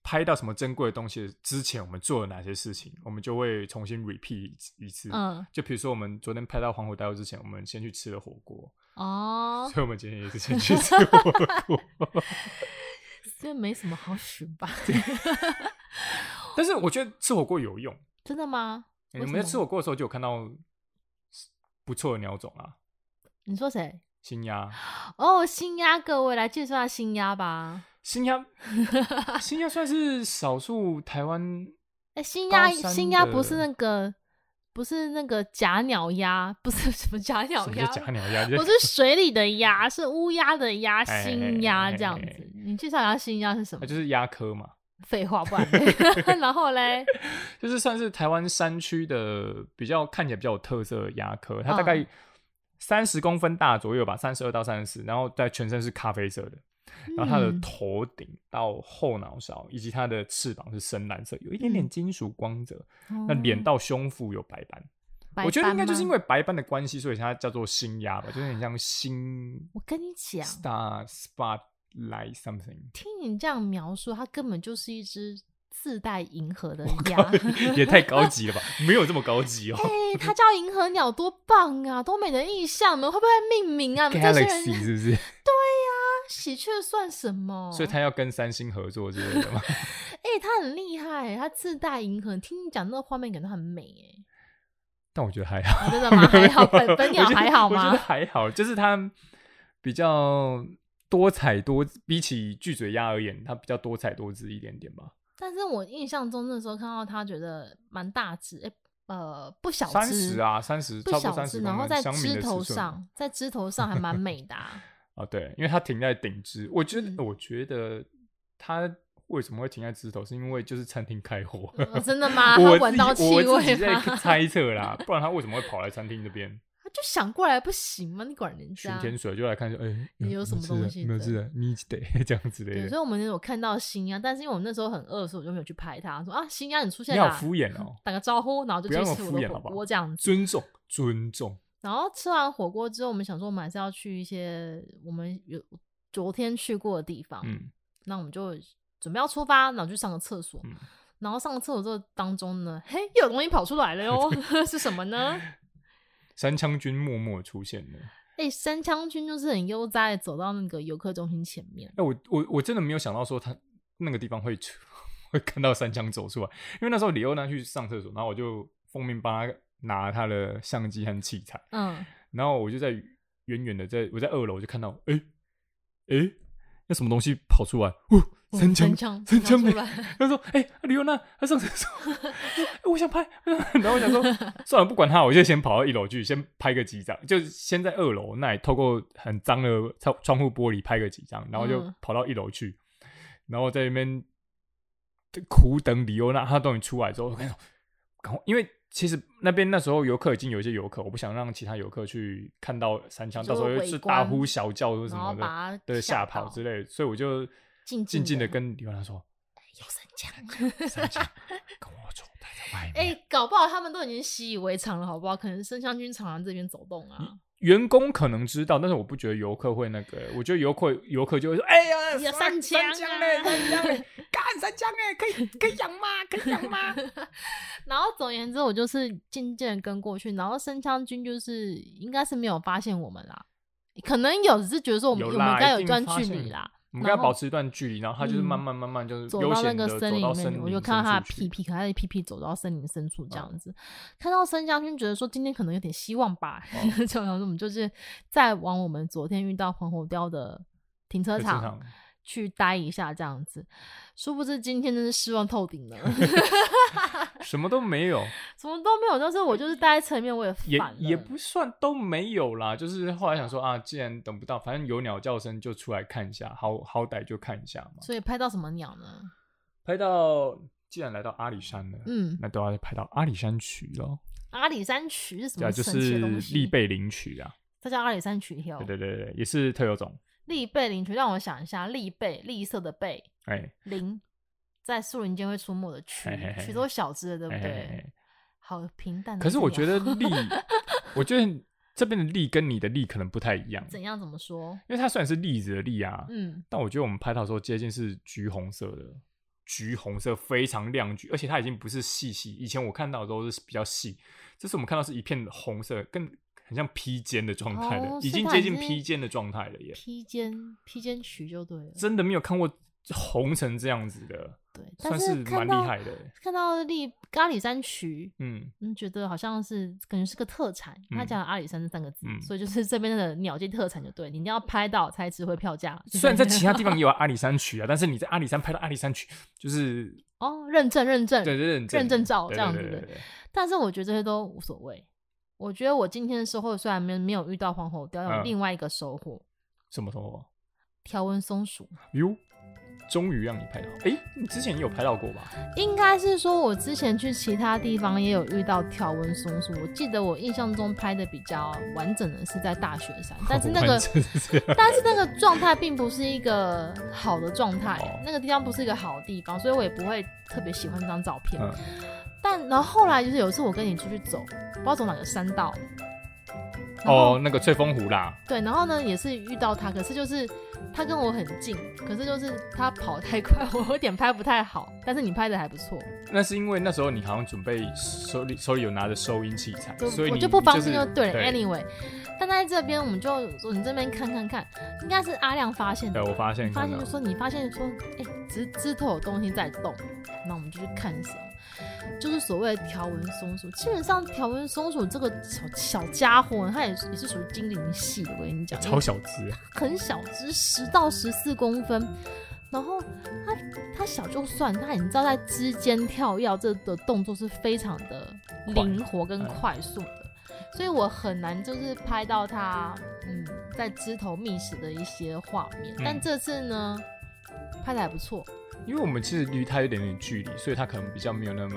[0.09, 5.11] 拍到什么珍贵的东西之前，我们做了哪些事情，我们就会重新 repeat 一次。
[5.13, 8.73] 嗯，就比如说我们昨天拍到黄喉貂之前，我们先去吃了火锅。
[8.95, 11.19] 哦，所以我们今天也是先去吃火
[11.67, 12.23] 锅。
[13.41, 14.71] 这没什么好使吧？
[16.57, 17.93] 但是我觉得吃火锅有用。
[18.23, 18.85] 真的吗？
[19.15, 20.49] 欸、我们在吃火锅的时候就有看到
[21.85, 22.77] 不错的鸟种啊。
[23.43, 23.99] 你说谁？
[24.23, 24.71] 新鸭。
[25.19, 27.87] 哦，新鸭，各位来介绍下新鸭吧。
[28.07, 28.41] 新鸭，
[29.41, 31.67] 新鸭算是少数台湾。
[32.15, 34.15] 哎，新鸭，新鸭不是那个，
[34.73, 42.49] 不是那个假鸟鸭， 不是什么假鸟鸭，假鸟鸭， 不是水里的鸭，是乌鸦的鸭， 新鸭这样子。
[42.65, 43.85] 你介绍一下新鸭是什么？
[43.85, 44.71] 就是鸭科嘛。
[45.09, 46.39] 废话不然。
[46.39, 47.05] 然后嘞，
[47.61, 52.07] 就是算是台湾山区的比较看起来比较有特色的鸭科，它大概
[52.79, 56.53] 三十公分大左右吧，三十二到三十四，然后在全身是咖啡色的。
[57.17, 62.85] 然后它的头顶到后脑勺以及它的翅膀是深蓝色，有一点点金属光泽。
[63.11, 64.83] 嗯、那脸到胸腹有白斑，
[65.45, 69.69] 我觉得应该就是因为白斑的关系，所以它叫做星鸦吧，就是很像星。
[69.75, 72.91] 我跟你讲，Star Spotlight something。
[72.93, 75.39] 听你这样描述，它根本就是一只
[75.71, 77.31] 自带银河的鸭，
[77.77, 78.61] 也太高级了吧？
[78.87, 79.77] 没有这么高级哦。
[79.79, 82.03] 哎，它 叫银河鸟，多棒啊！
[82.03, 83.29] 多美的意象，你们会不会
[83.63, 85.11] 命名啊？Galaxy 是不是？
[85.11, 85.86] 对呀。
[86.29, 87.71] 喜鹊算什么？
[87.73, 89.61] 所以他要跟三星合作之类的吗？
[89.67, 92.37] 哎、欸，他很厉害，他自带银河。
[92.37, 94.25] 听你讲那个画面，感觉很美哎。
[95.13, 96.27] 但我觉得还好，哦、真的吗？
[96.29, 97.87] 还好，本 本鸟还好吗？
[97.87, 99.11] 我觉得还好，就是它
[99.81, 100.63] 比较
[101.09, 105.05] 多彩多，比起巨嘴鸭而言，它比较多彩多姿一点点吧。
[105.39, 108.75] 但是我印象中那时候看到他，觉得蛮大只，哎、欸，
[109.07, 114.83] 呃，不小只，三十啊，三十，不小只，然后在枝头上，在枝头上还蛮美的、啊。
[115.17, 118.05] 啊，对，因为它停在顶枝，我觉得，嗯、我觉得
[118.57, 118.89] 它
[119.27, 121.99] 为什么会停在枝头，是因为就是餐厅开火、哦。
[122.05, 122.57] 真的吗？
[122.59, 123.53] 我闻到气味吗？
[123.53, 126.61] 我 在猜测啦， 不然它为什么会跑来餐厅这边？
[126.83, 128.25] 他就想过来不行吗？
[128.25, 128.93] 你管人家？
[128.93, 131.05] 巡天水就来看一下，哎、欸，你有什么东西？
[131.05, 132.89] 没有，是的，你得这样子的。
[132.89, 136.23] 所以我们有看到新鸭，但是因为我们那时候很饿，所以我就没有去拍它。
[136.23, 141.59] 说啊，新鸭你出现了，你好敷衍哦，打个招呼，然后就去吃我的火锅这样子，尊重，尊重。
[141.87, 145.63] 然后吃完火锅之后，我们想说，我们还是要去一些我们有
[146.13, 147.41] 昨天去过的地方。
[147.45, 147.71] 嗯，
[148.07, 148.53] 那我们就
[148.99, 150.61] 准备要出发，然后去上个厕所。
[150.65, 150.75] 嗯、
[151.21, 154.29] 然后上个厕所这当中呢，嘿，又有东西跑出来了哟，
[154.67, 155.41] 是什么呢？
[156.35, 157.99] 三枪君默默出现了。
[158.39, 161.89] 哎、欸，山羌君就是很悠哉的走到那个游客中心前面。
[161.91, 163.57] 哎、欸，我我我真的没有想到说他
[163.99, 164.77] 那个地方会出
[165.31, 166.51] 会看到三枪走出来，
[166.83, 169.55] 因为那时候李欧娜去上厕所，然后我就奉命帮他。
[169.87, 172.91] 拿他的相机和器材，嗯，然后我就在
[173.47, 175.23] 远远的在我在二楼就看到，哎、欸，
[176.09, 176.33] 哎、欸，
[176.89, 177.89] 那什么东西跑出来？
[177.89, 178.95] 哦，神枪，
[179.27, 179.73] 神枪没？
[179.73, 184.23] 他说，哎、欸，李欧娜，他上厕所、 欸，我想拍， 然后我想说，
[184.65, 189.69] 算了，不管他，我就先跑到一楼去，先拍个几张，就先在二楼那里透过很脏的
[190.01, 192.79] 窗窗户玻璃拍个几张，然后就跑到一楼去，
[193.47, 194.23] 然后在那边
[195.49, 197.59] 苦等李欧娜，他终于出来之后，我跟你说，
[198.21, 198.69] 赶快，因为。
[198.91, 207.47] 其实那边那时候游客已经有一些游客，我不想让其他游客去看到三枪，到时候又是大呼小叫或什么的，对，吓跑之类的，所以我就
[207.85, 209.23] 静静的跟李文兰说
[209.79, 211.23] ：“有三枪， 三枪，
[211.79, 215.37] 跟我走，待在外面。”哎，搞不好他们都已经习以为常了，好不好？
[215.37, 217.37] 可能生香君常常这边走动啊。
[217.61, 220.19] 员工可能知道，但是我不觉得游客会那个。
[220.37, 222.77] 我觉得游客游客就会说：“哎呀，有山羌
[223.19, 226.07] 嘞，三枪嘞，干三枪哎，可以可以养吗？
[226.31, 226.95] 可以养吗？”
[227.87, 233.45] 然后总而言之，我就是渐渐跟过去，然后生枪军就是应该是没有发现我们啦，
[234.05, 236.71] 可能有只是觉得说我们我们应该有一段距离啦。
[236.97, 243.75] 我们跟他保持一段距离，然后他就是慢慢慢慢就是走到那个森林里面，我就看到他的屁屁，可爱的屁屁走到森林深处这样子。
[244.19, 246.63] 看到森将军，觉得说今天可能有点希望吧，
[247.07, 247.91] 就然后我们就是
[248.31, 250.59] 再往我们昨天遇到黄喉雕的
[251.11, 251.79] 停车场
[252.27, 253.65] 去待一下这样子。
[254.17, 255.97] 殊不知今天真是失望透顶了。
[257.41, 258.19] 什么都没有，
[258.59, 259.19] 什么都没有。
[259.19, 262.75] 但是我就是待在车里面，我也也也不算都没有啦。
[262.75, 268.03] 就是后来想说啊，既然等不到，反正有鸟叫声就出来看一下，好好歹就看一下嘛。
[268.03, 269.23] 所以拍到什么鸟呢？
[269.85, 270.59] 拍到，
[270.91, 274.19] 既然来到阿里山了，嗯，那都要拍到阿里山曲喽。
[274.51, 275.71] 阿里山曲是什么？
[275.71, 276.19] 就是
[276.53, 277.55] 立背林曲啊。
[277.81, 278.85] 它叫阿里山鴝鸮。
[278.85, 280.13] 对对对，也是特有种。
[280.47, 284.21] 栗背林鴝，让我想一下，栗背，栗色的背，哎、欸，林。
[284.83, 286.31] 在树林间会出没的鴝，
[286.61, 288.09] 鴝都小只的，对不对？
[288.61, 289.43] 好平淡的。
[289.43, 290.25] 可是我觉得栗，
[291.17, 291.65] 我觉得
[291.97, 293.85] 这边的栗跟你的栗可能不太一样。
[293.89, 294.17] 怎样？
[294.17, 294.71] 怎么说？
[294.89, 299.03] 因为它虽然是栗子的栗啊，嗯，但我觉得我们拍到的时候接近是橘红色的，
[299.65, 302.55] 橘红色非常亮橘，而且它已经不是细细。
[302.55, 304.17] 以前我看到的都是比较细，
[304.57, 306.31] 这次我们看到是一片红色，更
[306.67, 309.93] 很像披肩的状态的，哦、已经接近披肩的状态了耶。
[309.95, 310.53] 披肩，
[310.85, 311.93] 披肩曲就对了。
[311.95, 312.71] 真的没有看过
[313.15, 314.59] 红成这样子的。
[314.73, 316.13] 对，算是蛮厉害的。
[316.43, 320.95] 看到栗阿里山曲，嗯，嗯，觉得好像是感觉是个特产。
[321.11, 325.99] 他讲阿里山这三个字，所以就是这边的鸟界特产，就对，你一定要拍到才值回票价。
[326.09, 329.27] 虽然在其他地方也有阿里山曲啊，但是你在阿里山拍到阿里山曲，
[329.59, 333.09] 就是哦，认证认证，对认证认证照这样子的。
[333.51, 335.03] 但是我觉得这些都无所谓。
[335.57, 339.41] 我觉得我今天的收获虽然没没有遇到黄喉貂，有另外一个收获。
[339.91, 340.45] 什么收获？
[341.05, 341.89] 条纹松鼠。
[342.13, 342.37] 哟。
[343.09, 345.49] 终于让你拍到，哎、欸，你之前也有拍到过吧？
[345.77, 349.73] 应该是说，我之前去其他地方也有遇到条纹松鼠。
[349.81, 353.97] 我记得我印象中拍的比较完整的是在大雪山，但是那个，
[354.77, 361.63] 但是那个状态并不是一个好的状态，哦、那个地方不是一个好的地方，所以我也不会特别喜欢这张照片。
[361.63, 361.73] 嗯、
[362.49, 364.45] 但然后后来就是有一次我跟你出去走，
[364.75, 365.75] 不知道走哪个山道。
[367.05, 368.33] 哦，那个翠峰湖啦。
[368.49, 370.49] 对，然后呢也是遇到他，可是就是
[370.93, 371.77] 他跟我很近，
[372.07, 374.93] 可是就是他跑太快， 我有点拍不太好。
[375.05, 375.99] 但是你拍的还不错。
[376.33, 381.33] 那是因为那时候你好像准备手里手里有拿着收音器材，所以我就不放心就对了。
[381.33, 381.85] 对 Anyway，
[382.41, 383.41] 但在这边我们就
[383.73, 384.67] 你这边看看看，
[385.03, 386.21] 应该是阿亮发现的。
[386.21, 387.87] 对，我发现发现就说你发现说，
[388.19, 389.95] 哎、欸，枝枝头有东西在动，
[390.47, 391.37] 那我们就去看什么。
[392.21, 398.33] 就是所谓的条纹松鼠，基本上条纹松鼠这个小小家伙，它也也是属于精灵系的。
[398.39, 402.07] 我跟你讲，超小只，很小只，十到十四公分。
[402.69, 403.57] 然后它
[403.97, 408.29] 它小就算，它你知道在枝间跳跃，这的动作是非常的
[408.67, 412.93] 灵活跟快速的，嗯、所以我很难就是拍到它
[413.27, 413.47] 嗯
[413.77, 415.95] 在枝头觅食的一些画面。
[415.99, 416.99] 嗯、但这次呢，
[417.85, 418.45] 拍的还不错。
[418.87, 421.77] 因为我们其实离他有点点距离，所以他可能比较没有那么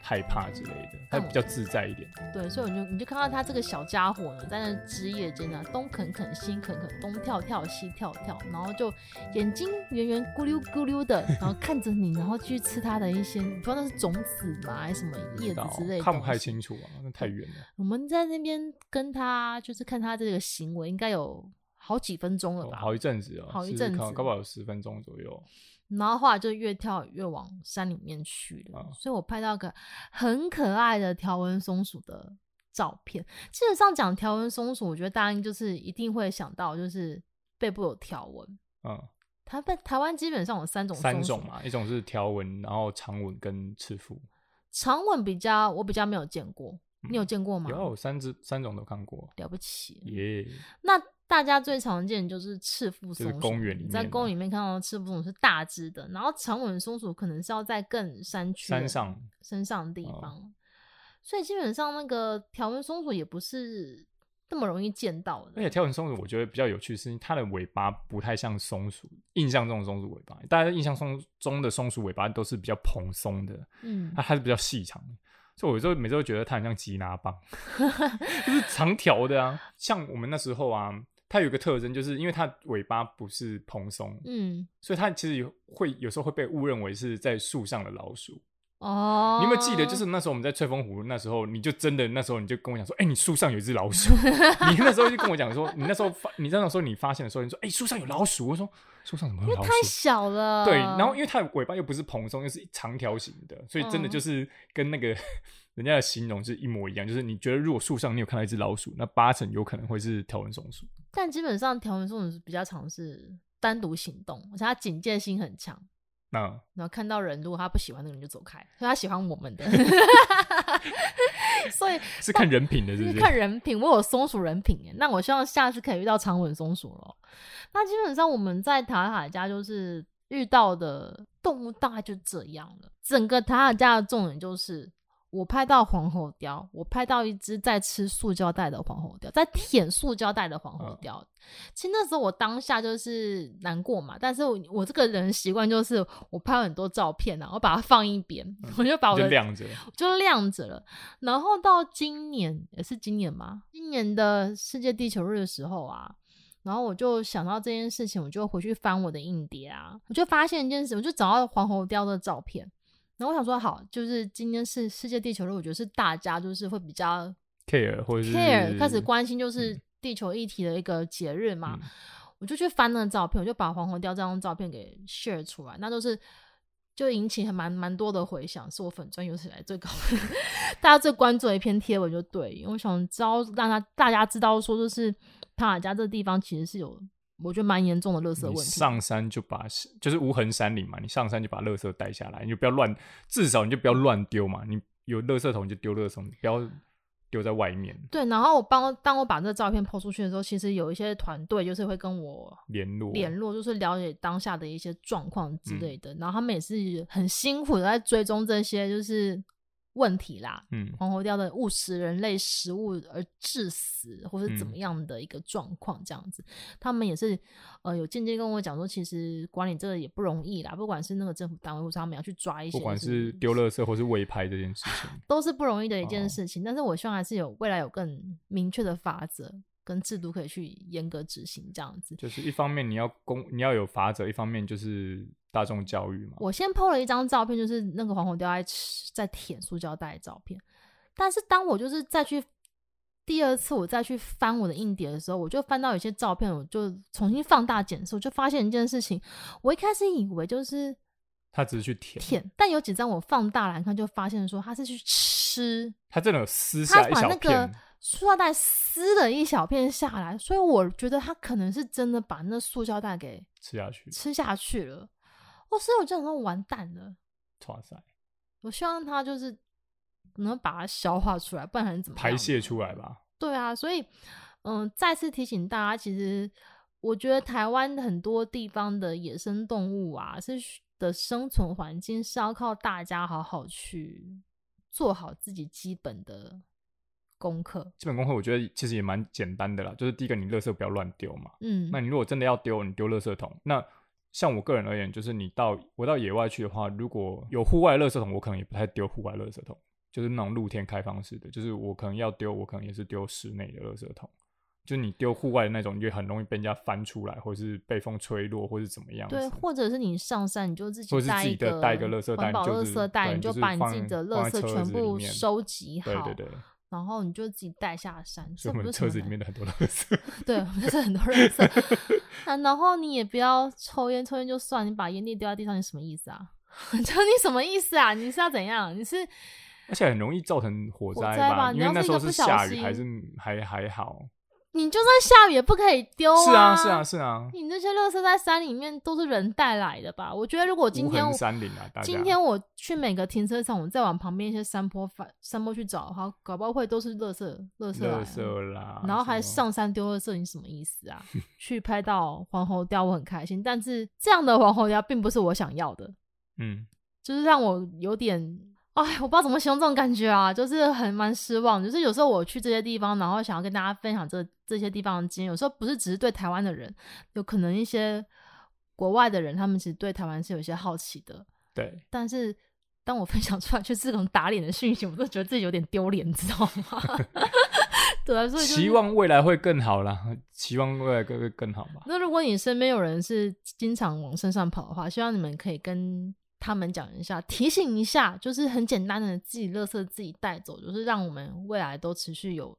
[0.00, 2.08] 害怕之类的，他比较自在一点。
[2.32, 8.92] 对，所以你就你就看到他这个小家伙呢，在那枝叶间呢，东啃啃西啃啃，东跳跳西跳跳，然后就
[9.34, 16.04] 眼睛圆圆咕溜咕溜的，然后看着你，然后去吃它的一些，不知道那是种子嘛，还是什么叶子之类的。
[16.04, 17.56] 看不太清楚啊，那太远了。
[17.76, 22.78] 我们在那边跟他就是看他这个行为，应该有好几分钟了吧？
[22.78, 25.42] 哦、好一阵子哦，好一阵子，搞不好有十分钟左右。
[25.98, 29.72] 然后后来就越跳越往山里面去了，哦、所以我拍到个
[30.10, 32.36] 很可爱的条纹松鼠的
[32.72, 33.24] 照片。
[33.52, 37.22] 基本上讲条纹松鼠，我觉得大家就是一定会想到就是
[37.58, 38.58] 背部有条纹。
[38.82, 39.00] 嗯，
[39.44, 44.20] 台湾台湾基本上有三种三种嘛，一种是条纹，然后长吻跟赤腹。
[44.70, 46.78] 长吻比较我比较没有见过，
[47.08, 47.70] 你有见过吗？
[47.70, 50.46] 嗯、有三只三种都看过，了不起耶。
[50.82, 51.00] 那
[51.34, 60.52] 大家最常见的就是赤腹松鼠，公园里面在公园里面看到的赤腹松鼠是大只的，然后长吻松鼠可能是要在更山区、山上、山上的地方，哦、
[61.24, 64.06] 所以基本上那个条纹松鼠也不是
[64.48, 65.54] 那么容易见到的。
[65.56, 75.16] 而且条纹松鼠我觉得比较有趣是它的尾巴不太像松鼠，印象中的松鼠尾巴，大家印象中中的松鼠尾巴都是比较蓬松的，嗯，它还是比较细长的。
[75.56, 77.36] 所以我有时候每次都觉得它很像吉拿棒，
[78.46, 80.92] 就是长条的啊，像我们那时候啊。
[81.28, 88.40] 它有一个特征，就是因为它尾巴不是蓬松，嗯，所以它其实会有时候会被误认为是在树上的老鼠。
[88.78, 89.86] 哦，你有没有记得？
[89.86, 94.14] 就是那时候我们在翠峰湖，那时候你就真的那时候你就跟我讲说，哎、欸，你树上有一只老鼠。
[94.70, 98.48] 你那时候就跟我讲说，你那时候发，你那时候你发现的时候，你说，哎、欸，树上有老鼠。
[98.48, 98.68] 我说，
[99.04, 99.68] 树上怎么会有老鼠？
[99.68, 100.64] 太小了。
[100.64, 105.12] 对，然后因为它的尾巴又不是蓬松，又是长条形的，所以真的就是跟那个。
[105.14, 105.20] 嗯
[105.74, 110.86] 人家的形容是一模一样，就是你觉得如果树上你有看到一只老鼠，那八成有可能会是条纹松鼠。
[111.10, 115.76] 但基本上条纹松鼠是比较常是单独行动，而且它警戒心很强。
[116.34, 116.40] 那
[116.74, 119.64] 然后看到人，如果他不喜欢那个人就走开，所以他喜欢我们的。
[121.70, 123.80] 所以是看人品的是不是，是看人品。
[123.80, 127.16] 我有松鼠人品耶，那我希望下次可以遇到长吻松鼠咯。
[127.72, 132.88] 那基本上我们在塔塔家就是遇到的动物大概就这样了。
[133.02, 134.90] 整个塔塔家的重点就是。
[135.34, 141.20] 我拍到黄喉貂，我拍到一只在吃塑胶袋的黄喉貂，在舔塑胶袋的黄喉貂。
[141.20, 141.26] 嗯、
[141.74, 149.64] 其实那时候我当下就是难过嘛，但是我我这个人习惯就是我拍很多照片啊，我把它放一边，嗯、我就把我的就晾着，
[149.96, 150.84] 就晾着了。
[151.18, 156.14] 然后到今年也是今年嘛，今年的世界地球日的时候啊，
[156.62, 162.70] 然后我就想到这件事情，我就回去翻我的硬碟啊，我就发现一件事，我就找到黄喉貂的照片。
[163.16, 167.32] 然后我想说，好，就是今天是世界地球日，我觉得是大家就是会比较
[167.66, 171.88] care 或者是 care 开始关心就是地球议题的一个节日嘛，嗯、
[172.40, 176.18] 我就去翻那个照片，我就把黄红雕这张照片给 share 出来，那都是
[176.96, 180.18] 就引起还蛮蛮多的回响，是我粉钻有史以来最高的，
[180.82, 185.14] 大家最关注的一篇贴文就对，因为我想知道让他大家知道说，就是
[185.56, 187.00] 塔尔加这个地方其实是有。
[187.44, 188.62] 我觉得蛮严重的垃圾问题。
[188.62, 189.66] 上山就把
[190.00, 192.96] 就是无痕山林嘛，你上山就把垃圾带下来，你就不要乱，
[193.28, 194.64] 至少你就不要乱丢嘛。
[194.66, 196.70] 你有垃圾桶你就丢垃圾桶，不要
[197.30, 197.94] 丢在外面。
[198.10, 206.14] 对，然后我帮当我把这个照片 PO 出去的时候，其实有一些团队就是会跟我联络联络，就是了解当下的一些状况之类的。
[206.14, 209.42] 嗯、然后他们也是很辛苦的在追踪这些，就是
[209.94, 217.38] 问题啦，嗯，黄喉貂的误食人类食物而致死，或是怎么样的一个状况，这样子，嗯、他们也是
[217.82, 226.62] 呃有间接跟我讲说，其实管理这个也不容易啦，不管是那个政府单位，或是他们要去抓一些，不管是丢垃圾或是违拍这件事情，都是不容易的一件事情。
[226.62, 232.16] 哦、但是我希望还是有未来有更明确的法则跟制度可以去严格执行，这样子。
[232.16, 235.26] 就是一方面你要公你要有法则，一方面就是。
[235.54, 240.60] 大众教育嘛，我先 po 了一张照片，就是那个黄喉貂在吃、在舔塑胶袋的照片。
[241.14, 242.42] 但是当我就是再去
[243.24, 249.22] 第二次我再去翻我的硬碟的时候，我就翻到有些照片，我就重新放大检视，我就发现一件事情。
[249.62, 250.92] 我一开始以为就是
[251.52, 257.36] 他只是去舔，舔，但有几张我放大来看，就发现说他是去吃，他真的有撕下一小片，他把那
[257.68, 265.08] 个塑料袋撕了一小片下来，所以我觉得他可能是真的把那塑胶袋给吃下去，吃下去了。
[265.78, 267.16] 所以我就想说完蛋了，
[267.66, 268.02] 哇塞！
[268.60, 269.56] 我希望他就是
[270.36, 273.22] 能把它消化出来，不然怎么排泄出来吧？
[273.38, 274.00] 对啊，所以
[274.62, 276.50] 嗯、呃，再次提醒大家，其实
[277.00, 280.52] 我觉得台湾很多地方的野生动物啊，是
[280.98, 284.40] 的生存环境是要靠大家好好去
[284.90, 286.60] 做好自己基本的
[287.36, 287.92] 功课。
[287.98, 291.50] 基本功课我觉得其实也蛮简单的啦，就是第一个，你垃圾不要乱丢嘛。
[291.60, 293.84] 嗯，那你如果真的要丢，你丢垃圾桶那。
[294.34, 299.78] 像我个人而言，就是你到我到野外去的话，如果有户外垃圾桶，我可能也不太丢户外垃圾桶，
[300.10, 304.28] 就是那种露天开放式的，就是我可能要丢，我可能也是丢室内的垃圾桶。
[304.84, 309.28] 就你丢户外的那种，就很容易被人家翻出来，或者是被风吹落，或是怎么样。
[309.28, 316.12] 对，或者是你上山，你就自己带一个带一个垃圾袋，环保垃圾袋，你就把你自己的垃圾全部收集好。
[316.12, 316.48] 对对对。
[316.94, 320.16] 然后你就自己带下山，所以我们车子里面的很多垃圾，
[320.46, 321.64] 对，就是很多垃圾。
[322.46, 326.50] 啊，然后你也不要抽烟，抽烟就算，你把烟蒂丢在地上，你什么意思啊？
[326.92, 328.14] 就你什么意思啊？
[328.14, 328.96] 你是要怎样？
[328.96, 329.16] 你是
[329.88, 331.56] 而且很容易造成火灾吧？
[331.56, 333.04] 吧，因为那时候是下雨，还是
[333.36, 334.22] 还还好。
[334.76, 336.44] 你就算下雨也不可以丢啊！
[336.44, 337.48] 是啊，是啊，是啊。
[337.52, 340.34] 你那些垃圾在山里面都是人带来的吧？
[340.34, 347.44] 我觉得如果今天我山林啊，今天我去每个停车场，我再往旁边一些山坡反山坡去找的话，搞不好会都是垃圾，
[347.78, 349.00] 垃圾，垃圾啦。
[349.06, 351.24] 然后还上山丢垃圾，你什么意思啊？
[351.56, 356.12] 去拍到黄喉貂，我很开心，但是这样的黄喉貂并不是我想要的。
[356.58, 356.84] 嗯，
[357.22, 358.73] 就是让我有点。
[358.94, 361.82] 哎，我不知道怎么形容这种感觉啊，就是很蛮失望。
[361.82, 365.50] 就是有时候我去这些地方，然后想要跟大家分享这这些地方的经验。
[365.50, 366.94] 有时候不是只是对台湾的人，
[367.32, 368.24] 有可能一些
[368.94, 371.44] 国外的人，他们其实对台湾是有一些好奇的。
[371.74, 372.00] 对。
[372.08, 372.56] 但是
[373.02, 377.02] 当我分享出来，却是这种打脸的讯息，我都觉得自己有点丢脸，你知道吗？
[378.24, 380.16] 对啊，所以、就是、希望未来会更好啦，
[380.52, 382.02] 希望未来会更好吧。
[382.06, 386.32] 那如果你身边有人是经常往身上跑的话，希望你们可以跟。
[386.64, 392.74] 他们讲一下，提醒一下，就是很简单的，自己垃圾自己带走，就是让我们未来都持续有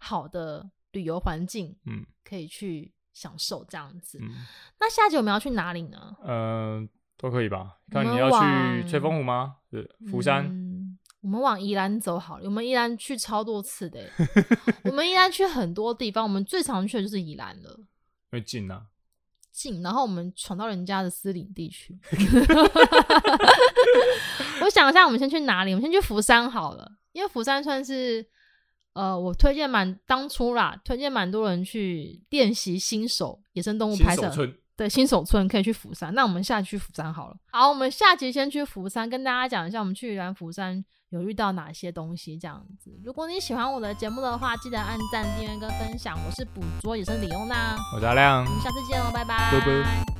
[0.00, 4.18] 好的旅游环境，嗯，可以去享受这样子。
[4.20, 4.44] 嗯、
[4.80, 6.16] 那下集我们要去哪里呢？
[6.20, 6.84] 呃，
[7.16, 7.76] 都可以吧。
[7.92, 9.58] 看你要去翠峰湖吗？
[9.70, 10.98] 是釜山、嗯。
[11.20, 12.44] 我们往宜兰走好了。
[12.46, 14.10] 我们宜兰去超多次的，
[14.82, 17.86] 我们宜兰去很多地方，我们最常去的就是宜兰了，因
[18.32, 18.86] 为近啊。
[19.56, 21.98] 近，然后我们闯到人家的私领地区。
[24.60, 25.72] 我想一下，我们先去哪里？
[25.72, 28.24] 我们先去福山好了，因为福山算是
[28.92, 34.30] 呃，我推荐蛮当初啦，推荐蛮多人去练习新手野生动物拍摄。
[34.76, 36.14] 对，新手村可以去釜山。
[36.14, 37.36] 那我们下期去釜山好了。
[37.50, 40.84] 好，我们下集先去釜山，跟大家讲一下我们去宜兰福山。
[41.16, 42.90] 有遇到哪些东西这样子？
[43.04, 46.16] 如果你喜欢我的节目的话，记得按赞、订阅跟分享。
[46.24, 49.50] 我是捕捉野生李优娜，我是阿亮，我们下次见喽，拜拜。
[49.50, 50.15] 拜拜。